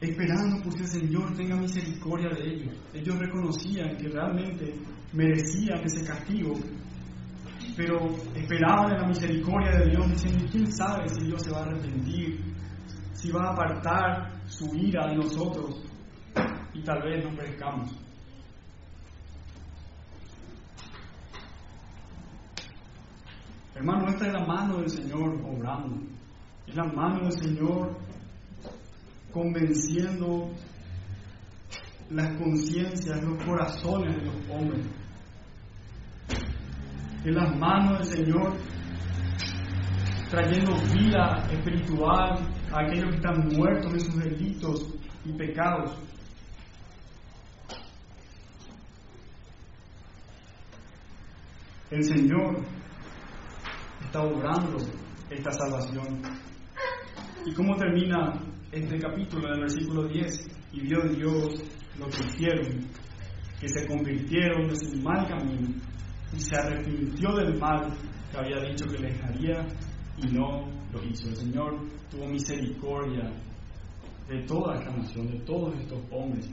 esperando 0.00 0.62
porque 0.62 0.82
el 0.82 0.88
Señor 0.88 1.34
tenga 1.34 1.56
misericordia 1.56 2.28
de 2.30 2.44
ellos. 2.44 2.74
Ellos 2.92 3.18
reconocían 3.18 3.96
que 3.96 4.08
realmente 4.08 4.74
merecían 5.12 5.80
ese 5.84 6.04
castigo, 6.04 6.54
pero 7.76 7.98
esperaban 8.34 8.92
en 8.92 9.00
la 9.00 9.08
misericordia 9.08 9.78
de 9.78 9.90
Dios, 9.90 10.10
diciendo, 10.10 10.44
¿quién 10.50 10.72
sabe 10.72 11.08
si 11.08 11.24
Dios 11.24 11.42
se 11.42 11.50
va 11.50 11.58
a 11.58 11.62
arrepentir? 11.62 12.40
Si 13.12 13.30
va 13.30 13.48
a 13.48 13.52
apartar 13.52 14.42
su 14.46 14.66
ira 14.76 15.06
de 15.08 15.16
nosotros 15.16 15.82
y 16.74 16.82
tal 16.82 17.02
vez 17.02 17.24
nos 17.24 17.34
perezcamos. 17.34 17.90
Hermano, 23.74 24.08
esta 24.08 24.26
es 24.26 24.32
la 24.32 24.46
mano 24.46 24.78
del 24.78 24.88
Señor 24.88 25.34
obrando. 25.44 26.02
Es 26.66 26.74
la 26.74 26.84
mano 26.84 27.20
del 27.20 27.32
Señor 27.32 27.96
convenciendo 29.32 30.50
las 32.10 32.36
conciencias, 32.36 33.22
los 33.22 33.44
corazones 33.44 34.16
de 34.16 34.22
los 34.22 34.36
hombres. 34.50 34.86
En 37.24 37.34
las 37.34 37.56
manos 37.56 37.98
del 37.98 38.24
Señor, 38.24 38.52
trayendo 40.30 40.74
vida 40.92 41.46
espiritual 41.50 42.38
a 42.72 42.80
aquellos 42.80 43.10
que 43.10 43.16
están 43.16 43.48
muertos 43.48 43.92
en 43.92 44.00
sus 44.00 44.16
delitos 44.16 44.94
y 45.24 45.32
pecados. 45.32 45.98
El 51.90 52.02
Señor 52.02 52.62
está 54.04 54.22
obrando 54.22 54.76
esta 55.30 55.52
salvación. 55.52 56.20
¿Y 57.44 57.54
cómo 57.54 57.76
termina 57.76 58.34
este 58.84 58.98
capítulo, 58.98 59.48
en 59.48 59.54
el 59.54 59.60
versículo 59.60 60.08
10, 60.08 60.48
y 60.72 60.80
vio 60.80 61.00
Dios 61.08 61.62
lo 61.98 62.06
que 62.06 62.24
hicieron, 62.26 62.86
que 63.60 63.68
se 63.68 63.86
convirtieron 63.86 64.68
de 64.68 64.76
su 64.76 65.00
mal 65.02 65.26
camino 65.26 65.68
y 66.32 66.40
se 66.40 66.56
arrepintió 66.56 67.32
del 67.36 67.58
mal 67.58 67.92
que 68.30 68.38
había 68.38 68.68
dicho 68.68 68.84
que 68.86 68.98
les 68.98 69.22
haría 69.24 69.66
y 70.18 70.26
no 70.28 70.66
lo 70.92 71.02
hizo. 71.04 71.28
El 71.28 71.36
Señor 71.36 71.86
tuvo 72.10 72.26
misericordia 72.26 73.32
de 74.28 74.42
toda 74.44 74.74
esta 74.74 74.90
nación, 74.90 75.26
de 75.28 75.38
todos 75.40 75.74
estos 75.78 76.00
hombres. 76.10 76.50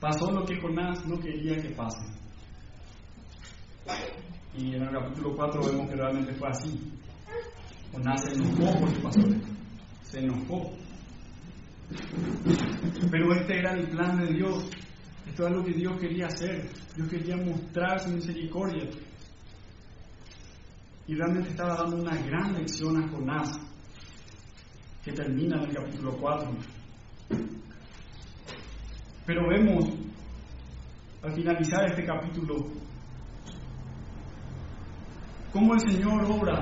Pasó 0.00 0.30
lo 0.30 0.44
que 0.44 0.60
Jonás 0.60 1.06
no 1.06 1.18
quería 1.18 1.56
que 1.56 1.70
pase. 1.70 2.04
Y 4.54 4.74
en 4.74 4.82
el 4.82 4.90
capítulo 4.90 5.34
4 5.36 5.60
vemos 5.64 5.88
que 5.88 5.96
realmente 5.96 6.34
fue 6.34 6.48
así. 6.48 6.92
Jonás 7.92 8.22
se 8.24 8.34
enojó 8.34 8.78
porque 8.80 9.00
pasó 9.00 9.20
se 10.08 10.20
enojó. 10.20 10.72
Pero 13.10 13.32
este 13.34 13.58
era 13.58 13.72
el 13.72 13.88
plan 13.88 14.18
de 14.18 14.32
Dios. 14.32 14.68
Esto 15.26 15.48
es 15.48 15.52
lo 15.52 15.64
que 15.64 15.72
Dios 15.72 15.98
quería 16.00 16.26
hacer. 16.26 16.68
Dios 16.94 17.08
quería 17.08 17.36
mostrar 17.36 18.00
su 18.00 18.10
misericordia. 18.10 18.88
Y 21.06 21.14
realmente 21.14 21.50
estaba 21.50 21.76
dando 21.76 21.96
una 21.96 22.16
gran 22.16 22.54
lección 22.54 23.02
a 23.02 23.08
Jonás, 23.08 23.58
que 25.04 25.12
termina 25.12 25.56
en 25.62 25.70
el 25.70 25.76
capítulo 25.76 26.16
4. 26.16 26.50
Pero 29.24 29.48
vemos, 29.48 29.84
al 31.22 31.32
finalizar 31.32 31.88
este 31.90 32.04
capítulo, 32.04 32.56
cómo 35.52 35.74
el 35.74 35.80
Señor 35.80 36.24
obra 36.24 36.60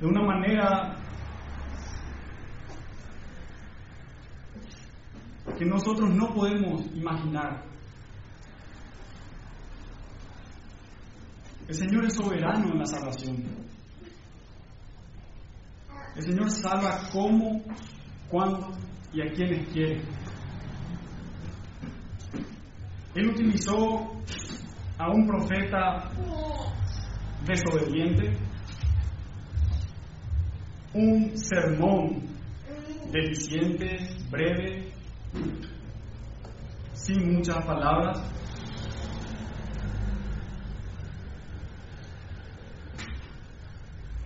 de 0.00 0.06
una 0.06 0.22
manera 0.22 0.99
que 5.58 5.64
nosotros 5.64 6.10
no 6.10 6.28
podemos 6.34 6.82
imaginar. 6.94 7.64
El 11.68 11.74
Señor 11.74 12.04
es 12.04 12.14
soberano 12.14 12.72
en 12.72 12.78
la 12.78 12.86
salvación. 12.86 13.44
El 16.16 16.22
Señor 16.22 16.50
salva 16.50 17.08
cómo, 17.12 17.62
cuándo 18.28 18.70
y 19.12 19.20
a 19.20 19.32
quienes 19.32 19.68
quiere. 19.68 20.02
Él 23.14 23.28
utilizó 23.28 24.12
a 24.98 25.10
un 25.10 25.26
profeta 25.26 26.10
desobediente, 27.46 28.36
un 30.94 31.36
sermón 31.36 32.22
deficiente, 33.10 33.96
breve, 34.30 34.89
sin 36.92 37.34
muchas 37.34 37.64
palabras. 37.64 38.22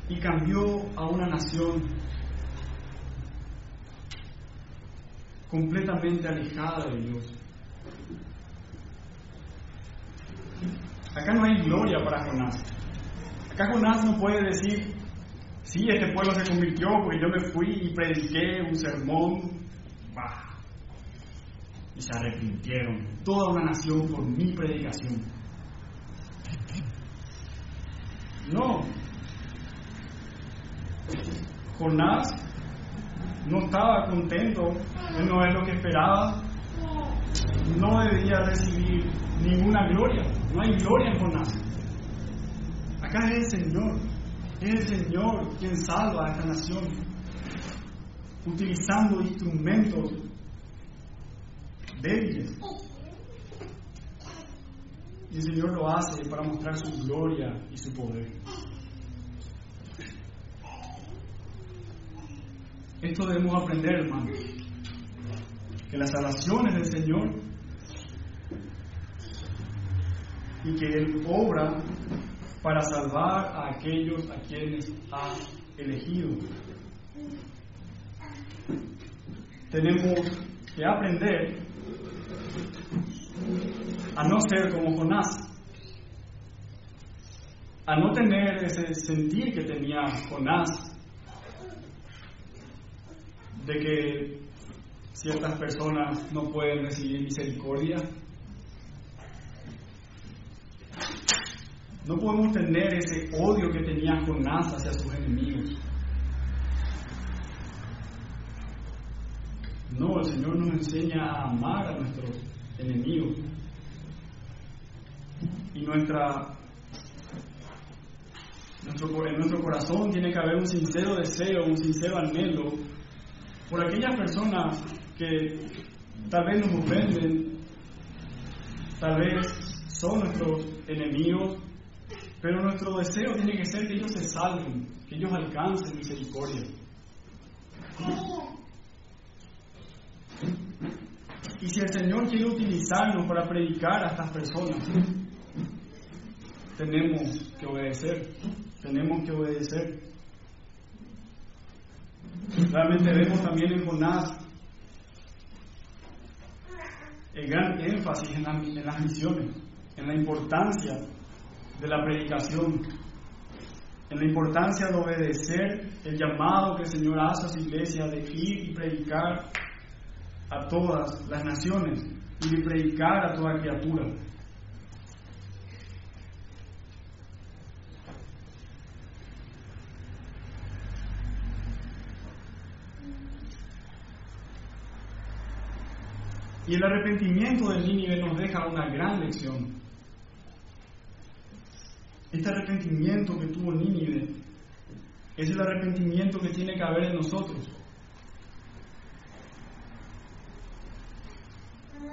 Y 0.09 0.21
cambió 0.21 0.83
a 0.97 1.09
una 1.09 1.27
nación 1.27 1.83
completamente 5.51 6.29
alejada 6.29 6.85
de 6.91 7.01
Dios. 7.01 7.33
Acá 11.15 11.33
no 11.33 11.45
hay 11.45 11.63
gloria 11.63 11.99
para 12.05 12.25
Jonás. 12.25 12.63
Acá 13.53 13.71
Jonás 13.73 14.05
no 14.05 14.19
puede 14.19 14.43
decir, 14.43 14.95
sí, 15.63 15.89
este 15.89 16.13
pueblo 16.13 16.33
se 16.35 16.51
convirtió 16.51 16.89
porque 17.03 17.21
yo 17.21 17.29
me 17.29 17.53
fui 17.53 17.71
y 17.83 17.95
prediqué 17.95 18.63
un 18.69 18.75
sermón. 18.75 19.51
Bah. 20.13 20.44
Y 21.97 22.01
se 22.01 22.11
arrepintieron 22.17 23.07
toda 23.25 23.53
una 23.53 23.65
nación 23.67 24.09
por 24.09 24.25
mi 24.25 24.53
predicación. 24.53 25.23
No. 28.53 28.81
Jonás 31.79 32.29
no 33.49 33.59
estaba 33.59 34.07
contento, 34.07 34.63
no 35.29 35.45
es 35.45 35.55
lo 35.55 35.63
que 35.65 35.73
esperaba, 35.73 36.43
no 37.79 38.05
debía 38.05 38.41
recibir 38.41 39.05
ninguna 39.43 39.89
gloria. 39.89 40.23
No 40.55 40.63
hay 40.63 40.73
gloria 40.77 41.13
en 41.13 41.19
Jonás. 41.19 41.55
Acá 43.03 43.29
es 43.31 43.53
el 43.53 43.61
Señor. 43.61 43.97
Es 44.61 44.91
el 44.91 45.05
Señor 45.05 45.57
quien 45.59 45.77
salva 45.77 46.27
a 46.27 46.31
esta 46.33 46.47
nación. 46.47 46.85
Utilizando 48.47 49.21
instrumentos 49.23 50.13
débiles. 52.05 52.59
Y 55.31 55.37
el 55.37 55.43
Señor 55.43 55.75
lo 55.75 55.89
hace 55.89 56.29
para 56.29 56.43
mostrar 56.43 56.77
su 56.77 57.07
gloria 57.07 57.61
y 57.73 57.77
su 57.77 57.93
poder. 57.93 58.31
Esto 63.03 63.27
debemos 63.27 63.63
aprender, 63.63 63.95
hermano. 63.95 64.31
Que 65.91 65.99
las 65.99 66.11
salvaciones 66.11 66.75
del 66.75 66.85
Señor 66.85 67.31
y 70.65 70.75
que 70.77 70.87
Él 70.87 71.25
obra 71.27 71.83
para 72.63 72.81
salvar 72.81 73.47
a 73.47 73.71
aquellos 73.75 74.31
a 74.31 74.41
quienes 74.43 74.91
ha 75.13 75.35
elegido. 75.77 76.31
Tenemos 79.71 80.21
que 80.75 80.85
aprender 80.85 81.65
a 84.17 84.29
no 84.29 84.41
ser 84.41 84.73
como 84.73 84.97
Jonás, 84.97 85.27
a 87.87 87.97
no 87.97 88.13
tener 88.13 88.65
ese 88.65 88.95
sentir 88.95 89.53
que 89.53 89.65
tenía 89.65 90.03
Jonás 90.29 90.71
de 93.67 93.75
que 93.75 94.41
ciertas 95.13 95.59
personas 95.59 96.33
no 96.33 96.51
pueden 96.51 96.85
recibir 96.85 97.23
misericordia 97.23 97.97
No 102.07 102.19
podemos 102.19 102.53
tener 102.53 102.95
ese 102.95 103.31
odio 103.35 103.71
que 103.71 103.81
tenía 103.83 104.21
Jonás 104.27 104.75
hacia 104.75 104.93
sus 104.93 105.15
enemigos. 105.15 105.71
No, 109.99 110.19
el 110.19 110.25
Señor 110.27 110.59
nos 110.59 110.71
enseña 110.71 111.25
a 111.25 111.51
amar 111.51 111.87
a 111.87 111.99
nuestros 111.99 112.31
enemigos. 112.79 113.39
Y 115.75 115.81
nuestra, 115.81 116.57
nuestro, 118.85 119.27
en 119.27 119.35
nuestro 119.37 119.61
corazón 119.61 120.11
tiene 120.11 120.33
que 120.33 120.39
haber 120.39 120.57
un 120.57 120.67
sincero 120.67 121.17
deseo, 121.17 121.65
un 121.67 121.77
sincero 121.77 122.19
anhelo 122.19 122.73
por 123.71 123.85
aquellas 123.85 124.15
personas 124.17 124.81
que 125.19 125.59
tal 126.31 126.45
vez 126.47 126.67
nos 126.67 126.85
ofenden, 126.85 127.59
tal 129.01 129.21
vez 129.21 129.47
son 129.89 130.21
nuestros 130.21 130.65
enemigos, 130.87 131.57
pero 132.41 132.61
nuestro 132.61 132.99
deseo 132.99 133.33
tiene 133.35 133.57
que 133.57 133.65
ser 133.65 133.87
que 133.89 133.95
ellos 133.95 134.13
se 134.13 134.29
salven, 134.29 134.87
que 135.09 135.17
ellos 135.17 135.33
alcancen 135.33 135.97
misericordia. 135.97 136.63
Y 141.65 141.69
si 141.71 141.81
el 141.81 141.89
Señor 141.89 142.29
quiere 142.29 142.45
utilizarnos 142.45 143.27
para 143.27 143.49
predicar 143.49 144.05
a 144.05 144.09
estas 144.09 144.31
personas, 144.33 144.87
tenemos 146.77 147.39
que 147.59 147.65
obedecer, 147.65 148.35
tenemos 148.83 149.25
que 149.25 149.33
obedecer. 149.33 149.99
Realmente 152.71 153.11
vemos 153.15 153.41
también 153.41 153.73
en 153.73 153.87
Jonás 153.87 154.37
el 157.33 157.49
gran 157.49 157.81
énfasis 157.81 158.37
en, 158.37 158.47
en 158.47 158.85
las 158.85 159.01
misiones, 159.01 159.57
en 159.97 160.07
la 160.07 160.15
importancia 160.17 160.99
de 161.81 161.89
la 161.89 162.05
predicación, 162.05 162.83
en 164.11 164.19
la 164.19 164.25
importancia 164.27 164.89
de 164.89 164.95
obedecer 164.97 165.89
el 166.05 166.19
llamado 166.19 166.77
que 166.77 166.83
el 166.83 166.91
Señor 166.91 167.19
hace 167.21 167.47
a 167.47 167.49
su 167.49 167.59
iglesia 167.61 168.07
de 168.07 168.21
ir 168.21 168.69
y 168.69 168.75
predicar 168.75 169.51
a 170.51 170.69
todas 170.69 171.27
las 171.29 171.45
naciones 171.45 172.05
y 172.45 172.57
de 172.57 172.63
predicar 172.63 173.27
a 173.27 173.35
toda 173.35 173.59
criatura. 173.61 174.07
Y 186.67 186.75
el 186.75 186.83
arrepentimiento 186.83 187.69
de 187.71 187.81
Nínive 187.81 188.17
nos 188.17 188.39
deja 188.39 188.67
una 188.67 188.87
gran 188.89 189.21
lección. 189.21 189.75
Este 192.33 192.49
arrepentimiento 192.49 193.39
que 193.39 193.47
tuvo 193.49 193.73
Nínive 193.73 194.29
es 195.37 195.51
el 195.51 195.61
arrepentimiento 195.61 196.39
que 196.41 196.49
tiene 196.49 196.75
que 196.75 196.83
haber 196.83 197.05
en 197.05 197.17
nosotros. 197.17 197.69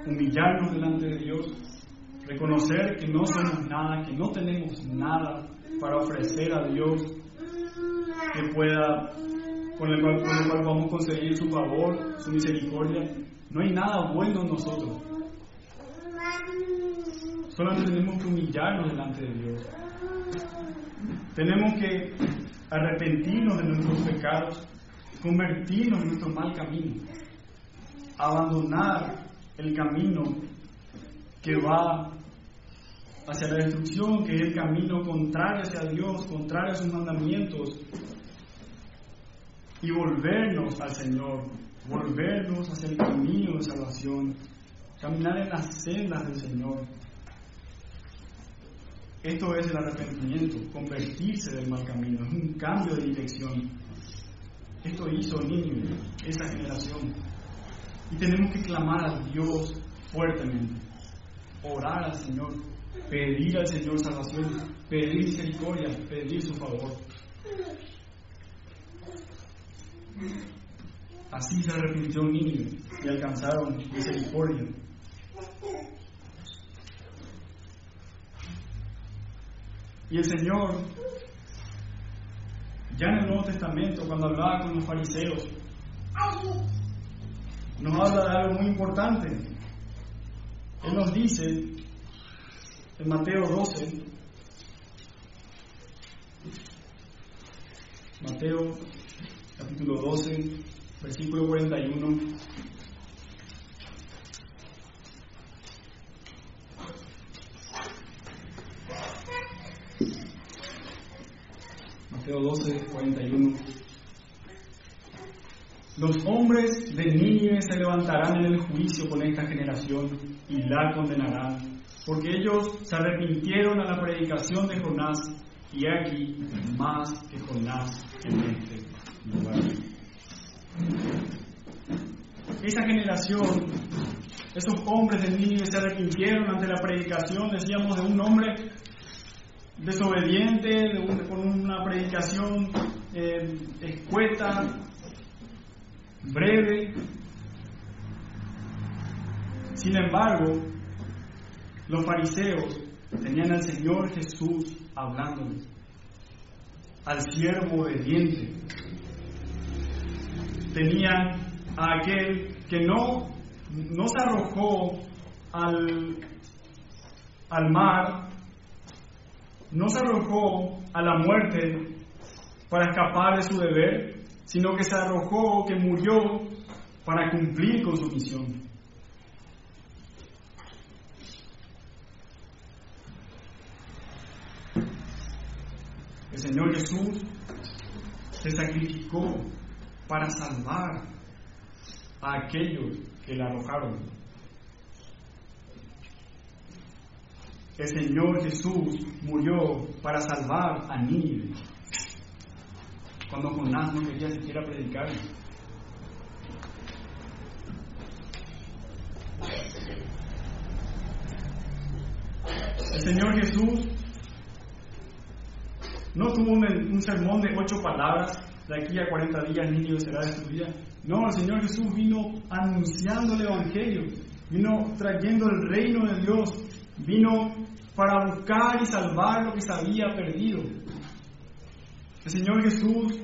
Humillarnos 0.06 0.72
delante 0.72 1.06
de 1.06 1.18
Dios, 1.18 1.46
reconocer 2.26 2.96
que 2.98 3.06
no 3.06 3.24
somos 3.26 3.66
nada, 3.68 4.04
que 4.04 4.12
no 4.12 4.30
tenemos 4.30 4.84
nada 4.86 5.46
para 5.80 5.96
ofrecer 5.96 6.52
a 6.52 6.66
Dios 6.68 7.02
que 8.32 8.54
pueda, 8.54 9.12
con 9.78 9.90
el 9.90 10.00
cual, 10.00 10.22
con 10.22 10.48
cual 10.48 10.64
vamos 10.64 10.86
a 10.86 10.90
conseguir 10.90 11.36
su 11.36 11.48
favor, 11.50 12.16
su 12.18 12.30
misericordia. 12.30 13.08
No 13.50 13.60
hay 13.60 13.72
nada 13.72 14.12
bueno 14.12 14.42
en 14.42 14.48
nosotros. 14.48 15.02
Solamente 17.50 17.92
tenemos 17.92 18.22
que 18.22 18.28
humillarnos 18.28 18.90
delante 18.90 19.22
de 19.22 19.34
Dios. 19.34 19.62
Tenemos 21.34 21.74
que 21.74 22.14
arrepentirnos 22.70 23.58
de 23.58 23.64
nuestros 23.64 23.98
pecados, 24.00 24.68
convertirnos 25.22 26.00
en 26.00 26.08
nuestro 26.08 26.30
mal 26.30 26.54
camino, 26.54 27.02
abandonar 28.16 29.31
el 29.62 29.74
camino 29.74 30.22
que 31.40 31.56
va 31.56 32.10
hacia 33.26 33.48
la 33.48 33.64
destrucción, 33.64 34.24
que 34.24 34.34
es 34.34 34.40
el 34.42 34.54
camino 34.54 35.02
contrario 35.02 35.62
hacia 35.62 35.90
Dios, 35.90 36.26
contrario 36.26 36.72
a 36.72 36.76
sus 36.76 36.92
mandamientos, 36.92 37.80
y 39.80 39.90
volvernos 39.90 40.80
al 40.80 40.94
Señor, 40.94 41.44
volvernos 41.88 42.68
hacia 42.70 42.88
el 42.88 42.96
camino 42.96 43.56
de 43.56 43.62
salvación, 43.62 44.34
caminar 45.00 45.38
en 45.38 45.48
las 45.48 45.82
sendas 45.82 46.26
del 46.26 46.36
Señor. 46.36 46.86
Esto 49.22 49.54
es 49.56 49.66
el 49.68 49.76
arrepentimiento, 49.76 50.56
convertirse 50.72 51.54
del 51.54 51.68
mal 51.68 51.84
camino, 51.84 52.24
es 52.24 52.32
un 52.32 52.52
cambio 52.54 52.94
de 52.96 53.06
dirección. 53.06 53.70
Esto 54.82 55.08
hizo 55.08 55.40
niño, 55.42 55.96
esa 56.24 56.48
generación. 56.48 57.12
Y 58.12 58.16
tenemos 58.16 58.52
que 58.52 58.62
clamar 58.62 59.06
a 59.06 59.18
Dios 59.30 59.72
fuertemente, 60.12 60.80
orar 61.62 62.04
al 62.04 62.14
Señor, 62.14 62.52
pedir 63.08 63.56
al 63.56 63.66
Señor 63.66 63.98
salvación, 63.98 64.74
pedir 64.90 65.24
misericordia, 65.24 65.88
pedir 66.08 66.42
su 66.42 66.54
favor. 66.54 66.92
Así 71.30 71.62
se 71.62 71.72
arrepintió 71.72 72.22
Nínive 72.24 72.78
y 73.02 73.08
alcanzaron 73.08 73.78
misericordia. 73.78 74.68
Y 80.10 80.18
el 80.18 80.24
Señor, 80.24 80.76
ya 82.98 83.06
en 83.06 83.18
el 83.20 83.26
Nuevo 83.28 83.44
Testamento, 83.44 84.06
cuando 84.06 84.26
hablaba 84.26 84.58
con 84.60 84.74
los 84.74 84.84
fariseos, 84.84 85.48
nos 87.82 87.94
habla 87.94 88.22
de 88.24 88.36
algo 88.38 88.54
muy 88.60 88.66
importante. 88.68 89.28
Él 90.84 90.94
nos 90.94 91.12
dice 91.12 91.44
en 92.98 93.08
Mateo 93.08 93.48
12, 93.48 94.02
Mateo 98.22 98.78
capítulo 99.58 100.00
12, 100.00 100.50
versículo 101.02 101.48
41. 101.48 102.18
Mateo 112.10 112.40
12, 112.40 112.84
41. 112.92 113.81
Los 116.02 116.16
hombres 116.26 116.96
de 116.96 117.04
Nínive 117.04 117.62
se 117.62 117.78
levantarán 117.78 118.38
en 118.38 118.54
el 118.54 118.58
juicio 118.58 119.08
con 119.08 119.22
esta 119.22 119.46
generación 119.46 120.10
y 120.48 120.60
la 120.62 120.92
condenarán, 120.96 121.80
porque 122.04 122.38
ellos 122.38 122.76
se 122.82 122.96
arrepintieron 122.96 123.78
a 123.78 123.84
la 123.84 124.00
predicación 124.02 124.66
de 124.66 124.80
Jonás, 124.80 125.20
y 125.72 125.86
aquí 125.86 126.38
más 126.76 127.08
que 127.30 127.38
Jonás 127.38 128.04
en 128.24 128.40
este 128.50 128.84
lugar. 129.32 129.60
Esa 132.64 132.82
generación, 132.82 133.46
esos 134.56 134.82
hombres 134.86 135.22
de 135.22 135.38
Nínive 135.38 135.66
se 135.66 135.78
arrepintieron 135.78 136.50
ante 136.50 136.66
la 136.66 136.82
predicación, 136.82 137.48
decíamos, 137.52 137.94
de 137.94 138.02
un 138.02 138.20
hombre 138.20 138.56
desobediente, 139.78 140.68
de 140.68 141.28
con 141.28 141.48
una 141.60 141.84
predicación 141.84 142.72
eh, 143.14 143.56
escueta, 143.80 144.90
breve. 146.24 146.94
Sin 149.74 149.96
embargo, 149.96 150.62
los 151.88 152.04
fariseos 152.04 152.80
tenían 153.22 153.52
al 153.52 153.62
Señor 153.62 154.10
Jesús 154.14 154.78
hablándoles, 154.94 155.68
al 157.04 157.20
siervo 157.32 157.82
obediente. 157.82 158.52
Tenían 160.72 161.52
a 161.76 161.98
aquel 161.98 162.56
que 162.68 162.80
no, 162.80 163.28
no 163.70 164.08
se 164.08 164.22
arrojó 164.22 165.00
al, 165.52 166.16
al 167.50 167.70
mar, 167.70 168.28
no 169.70 169.88
se 169.88 169.98
arrojó 169.98 170.78
a 170.94 171.02
la 171.02 171.18
muerte 171.18 171.96
para 172.70 172.90
escapar 172.90 173.36
de 173.36 173.42
su 173.42 173.58
deber, 173.58 174.21
sino 174.52 174.76
que 174.76 174.84
se 174.84 174.94
arrojó, 174.94 175.64
que 175.64 175.74
murió 175.74 176.42
para 177.06 177.30
cumplir 177.30 177.82
con 177.82 177.96
su 177.96 178.06
misión. 178.08 178.60
El 186.32 186.38
Señor 186.38 186.74
Jesús 186.74 187.24
se 188.30 188.50
sacrificó 188.50 189.36
para 190.06 190.28
salvar 190.28 191.02
a 192.20 192.44
aquellos 192.44 192.98
que 193.24 193.34
le 193.34 193.44
arrojaron. 193.44 194.00
El 197.78 197.88
Señor 197.88 198.42
Jesús 198.42 198.98
murió 199.22 199.86
para 200.02 200.20
salvar 200.20 200.90
a 200.90 200.98
Nínive 200.98 201.54
cuando 203.32 203.48
Jonás 203.48 203.94
no 203.94 204.02
quería 204.02 204.28
siquiera 204.28 204.62
predicar. 204.62 205.06
El 212.92 213.00
Señor 213.00 213.34
Jesús 213.40 213.88
no 216.14 216.26
tuvo 216.34 216.52
un, 216.52 217.00
sermón 217.00 217.40
de 217.40 217.56
ocho 217.56 217.82
palabras, 217.82 218.38
de 218.68 218.82
aquí 218.82 218.98
a 218.98 219.08
40 219.08 219.44
días 219.44 219.70
niño 219.70 219.98
será 219.98 220.20
destruida. 220.26 220.68
No, 221.04 221.24
el 221.24 221.32
Señor 221.32 221.62
Jesús 221.62 221.86
vino 221.94 222.34
anunciando 222.50 223.32
el 223.32 223.46
Evangelio, 223.46 224.02
vino 224.50 224.92
trayendo 224.98 225.46
el 225.48 225.68
reino 225.70 226.04
de 226.06 226.20
Dios, 226.20 226.50
vino 226.98 227.54
para 227.96 228.26
buscar 228.26 228.82
y 228.82 228.84
salvar 228.84 229.46
lo 229.46 229.54
que 229.54 229.62
se 229.62 229.72
había 229.72 230.14
perdido. 230.14 230.60
El 232.24 232.30
Señor 232.30 232.62
Jesús 232.62 233.18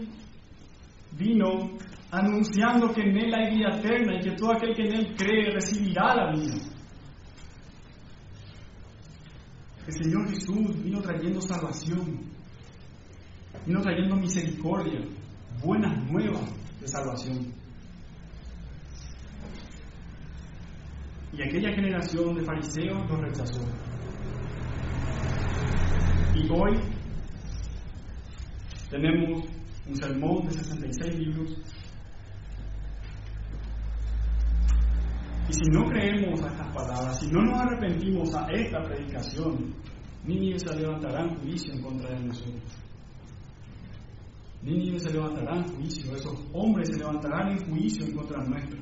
vino 1.12 1.70
anunciando 2.10 2.92
que 2.92 3.02
en 3.02 3.16
Él 3.16 3.34
hay 3.34 3.56
vida 3.56 3.76
eterna 3.78 4.16
y 4.16 4.20
que 4.24 4.32
todo 4.32 4.52
aquel 4.52 4.74
que 4.74 4.82
en 4.82 4.94
Él 4.94 5.14
cree 5.16 5.52
recibirá 5.52 6.14
la 6.14 6.32
vida. 6.32 6.56
El 9.86 9.92
Señor 9.92 10.28
Jesús 10.28 10.82
vino 10.82 11.00
trayendo 11.00 11.40
salvación, 11.40 12.20
vino 13.66 13.80
trayendo 13.80 14.16
misericordia, 14.16 15.00
buenas 15.62 16.10
nuevas 16.10 16.50
de 16.80 16.88
salvación. 16.88 17.54
Y 21.32 21.42
aquella 21.42 21.72
generación 21.72 22.34
de 22.34 22.44
fariseos 22.44 23.08
lo 23.08 23.16
rechazó. 23.16 23.60
Y 26.34 26.48
hoy 26.50 26.97
tenemos 28.90 29.44
un 29.86 29.96
sermón 29.96 30.46
de 30.46 30.52
66 30.52 31.18
libros. 31.18 31.56
Y 35.48 35.52
si 35.52 35.70
no 35.70 35.88
creemos 35.88 36.42
a 36.42 36.48
estas 36.48 36.74
palabras, 36.74 37.20
si 37.20 37.30
no 37.30 37.42
nos 37.42 37.58
arrepentimos 37.58 38.34
a 38.34 38.46
esta 38.52 38.82
predicación, 38.82 39.74
Nínive 40.24 40.58
se 40.58 40.78
levantará 40.78 41.22
en 41.22 41.38
juicio 41.38 41.72
en 41.72 41.82
contra 41.82 42.10
de 42.10 42.26
nosotros. 42.26 42.62
Nínive 44.62 44.98
se 44.98 45.12
levantará 45.12 45.56
en 45.56 45.68
juicio, 45.74 46.14
esos 46.14 46.38
hombres 46.52 46.88
se 46.88 46.98
levantarán 46.98 47.52
en 47.52 47.70
juicio 47.70 48.04
en 48.04 48.14
contra 48.14 48.44
nuestro. 48.44 48.80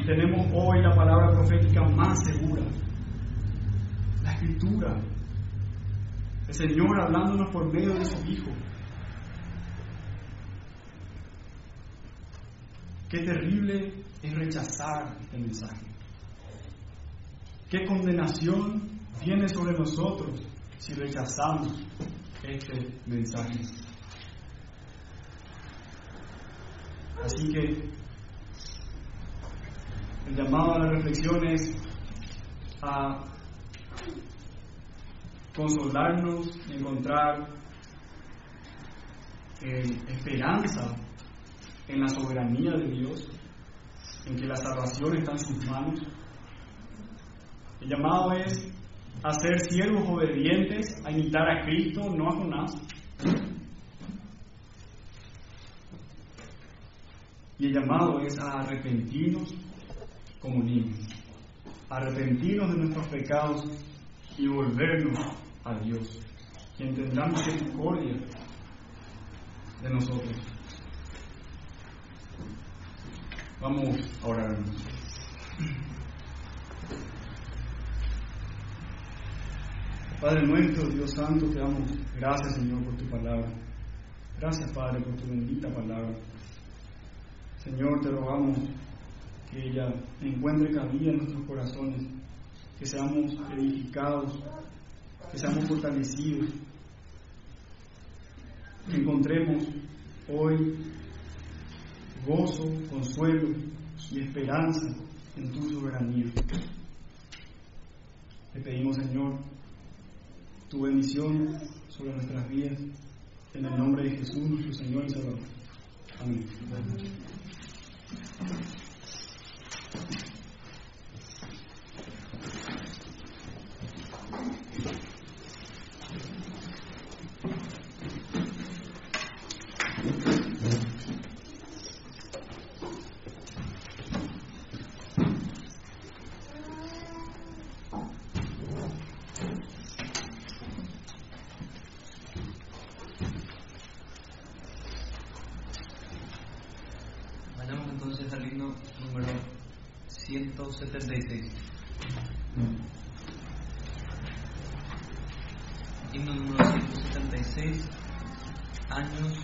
Y 0.00 0.06
tenemos 0.06 0.46
hoy 0.54 0.80
la 0.80 0.94
palabra 0.94 1.32
profética 1.32 1.82
más 1.88 2.24
segura, 2.24 2.62
la 4.22 4.32
escritura, 4.32 5.00
el 6.48 6.54
Señor 6.54 7.00
hablándonos 7.00 7.50
por 7.52 7.70
medio 7.72 7.94
de 7.94 8.04
su 8.06 8.26
Hijo. 8.26 8.50
Qué 13.08 13.18
terrible 13.18 14.04
es 14.22 14.34
rechazar 14.34 15.16
este 15.20 15.38
mensaje. 15.38 15.86
Qué 17.70 17.84
condenación 17.86 18.98
viene 19.24 19.48
sobre 19.48 19.76
nosotros 19.76 20.40
si 20.78 20.94
rechazamos 20.94 21.84
este 22.42 22.98
mensaje. 23.06 23.60
Así 27.24 27.52
que 27.52 27.90
el 30.28 30.36
llamado 30.36 30.74
a 30.74 30.78
la 30.78 30.90
reflexión 30.92 31.46
es 31.46 31.76
a 32.82 33.24
consolarnos 35.58 36.56
encontrar 36.70 37.48
eh, 39.60 39.82
esperanza 40.06 40.96
en 41.88 42.00
la 42.00 42.08
soberanía 42.08 42.70
de 42.74 42.86
Dios, 42.92 43.28
en 44.26 44.36
que 44.36 44.46
la 44.46 44.54
salvación 44.54 45.16
está 45.16 45.32
en 45.32 45.38
sus 45.40 45.66
manos. 45.66 46.00
El 47.80 47.88
llamado 47.88 48.32
es 48.34 48.72
a 49.24 49.32
ser 49.32 49.58
siervos 49.58 50.08
obedientes, 50.08 50.94
a 51.04 51.10
imitar 51.10 51.50
a 51.50 51.64
Cristo, 51.64 52.08
no 52.08 52.28
a 52.28 52.36
Jonás. 52.36 52.72
Y 57.58 57.66
el 57.66 57.72
llamado 57.72 58.20
es 58.20 58.38
a 58.38 58.60
arrepentirnos 58.60 59.52
como 60.38 60.62
niños, 60.62 61.00
arrepentirnos 61.90 62.70
de 62.70 62.78
nuestros 62.78 63.08
pecados 63.08 63.64
y 64.38 64.46
volvernos 64.46 65.18
a 65.64 65.78
Dios, 65.80 66.20
quien 66.76 66.94
tendrá 66.94 67.26
misericordia 67.28 68.16
de 69.82 69.90
nosotros. 69.90 70.36
Vamos 73.60 73.96
a 74.22 74.26
orar. 74.26 74.56
Padre 80.20 80.46
nuestro, 80.46 80.88
Dios 80.88 81.12
Santo, 81.12 81.48
te 81.50 81.60
damos 81.60 81.90
gracias, 82.16 82.56
Señor, 82.56 82.84
por 82.84 82.96
tu 82.96 83.04
palabra. 83.06 83.48
Gracias, 84.40 84.72
Padre, 84.72 85.00
por 85.00 85.16
tu 85.16 85.26
bendita 85.28 85.68
palabra. 85.72 86.14
Señor, 87.58 88.00
te 88.00 88.10
rogamos 88.10 88.58
que 89.50 89.68
ella 89.68 89.92
encuentre 90.20 90.72
cabida 90.72 91.10
en 91.10 91.18
nuestros 91.18 91.44
corazones, 91.46 92.02
que 92.78 92.86
seamos 92.86 93.34
edificados 93.52 94.40
que 95.30 95.38
seamos 95.38 95.64
fortalecidos, 95.66 96.50
que 98.90 98.96
encontremos 98.96 99.64
hoy 100.28 100.76
gozo, 102.26 102.64
consuelo 102.90 103.48
y 104.10 104.20
esperanza 104.20 104.86
en 105.36 105.52
tu 105.52 105.70
soberanía. 105.70 106.26
Te 108.52 108.60
pedimos, 108.60 108.96
Señor, 108.96 109.38
tu 110.68 110.82
bendición 110.82 111.58
sobre 111.88 112.12
nuestras 112.14 112.48
vidas, 112.48 112.78
en 113.54 113.64
el 113.64 113.76
nombre 113.76 114.04
de 114.04 114.16
Jesús, 114.16 114.38
nuestro 114.38 114.72
Señor 114.72 115.04
y 115.06 115.10
Salvador. 115.10 115.40
Amén 116.20 116.46
entonces 147.98 148.32
al 148.32 148.46
himno 148.46 148.74
número 149.00 149.26
176. 150.28 151.50
Himno 156.12 156.34
número 156.34 156.64
176. 156.64 157.84
Años 158.90 159.38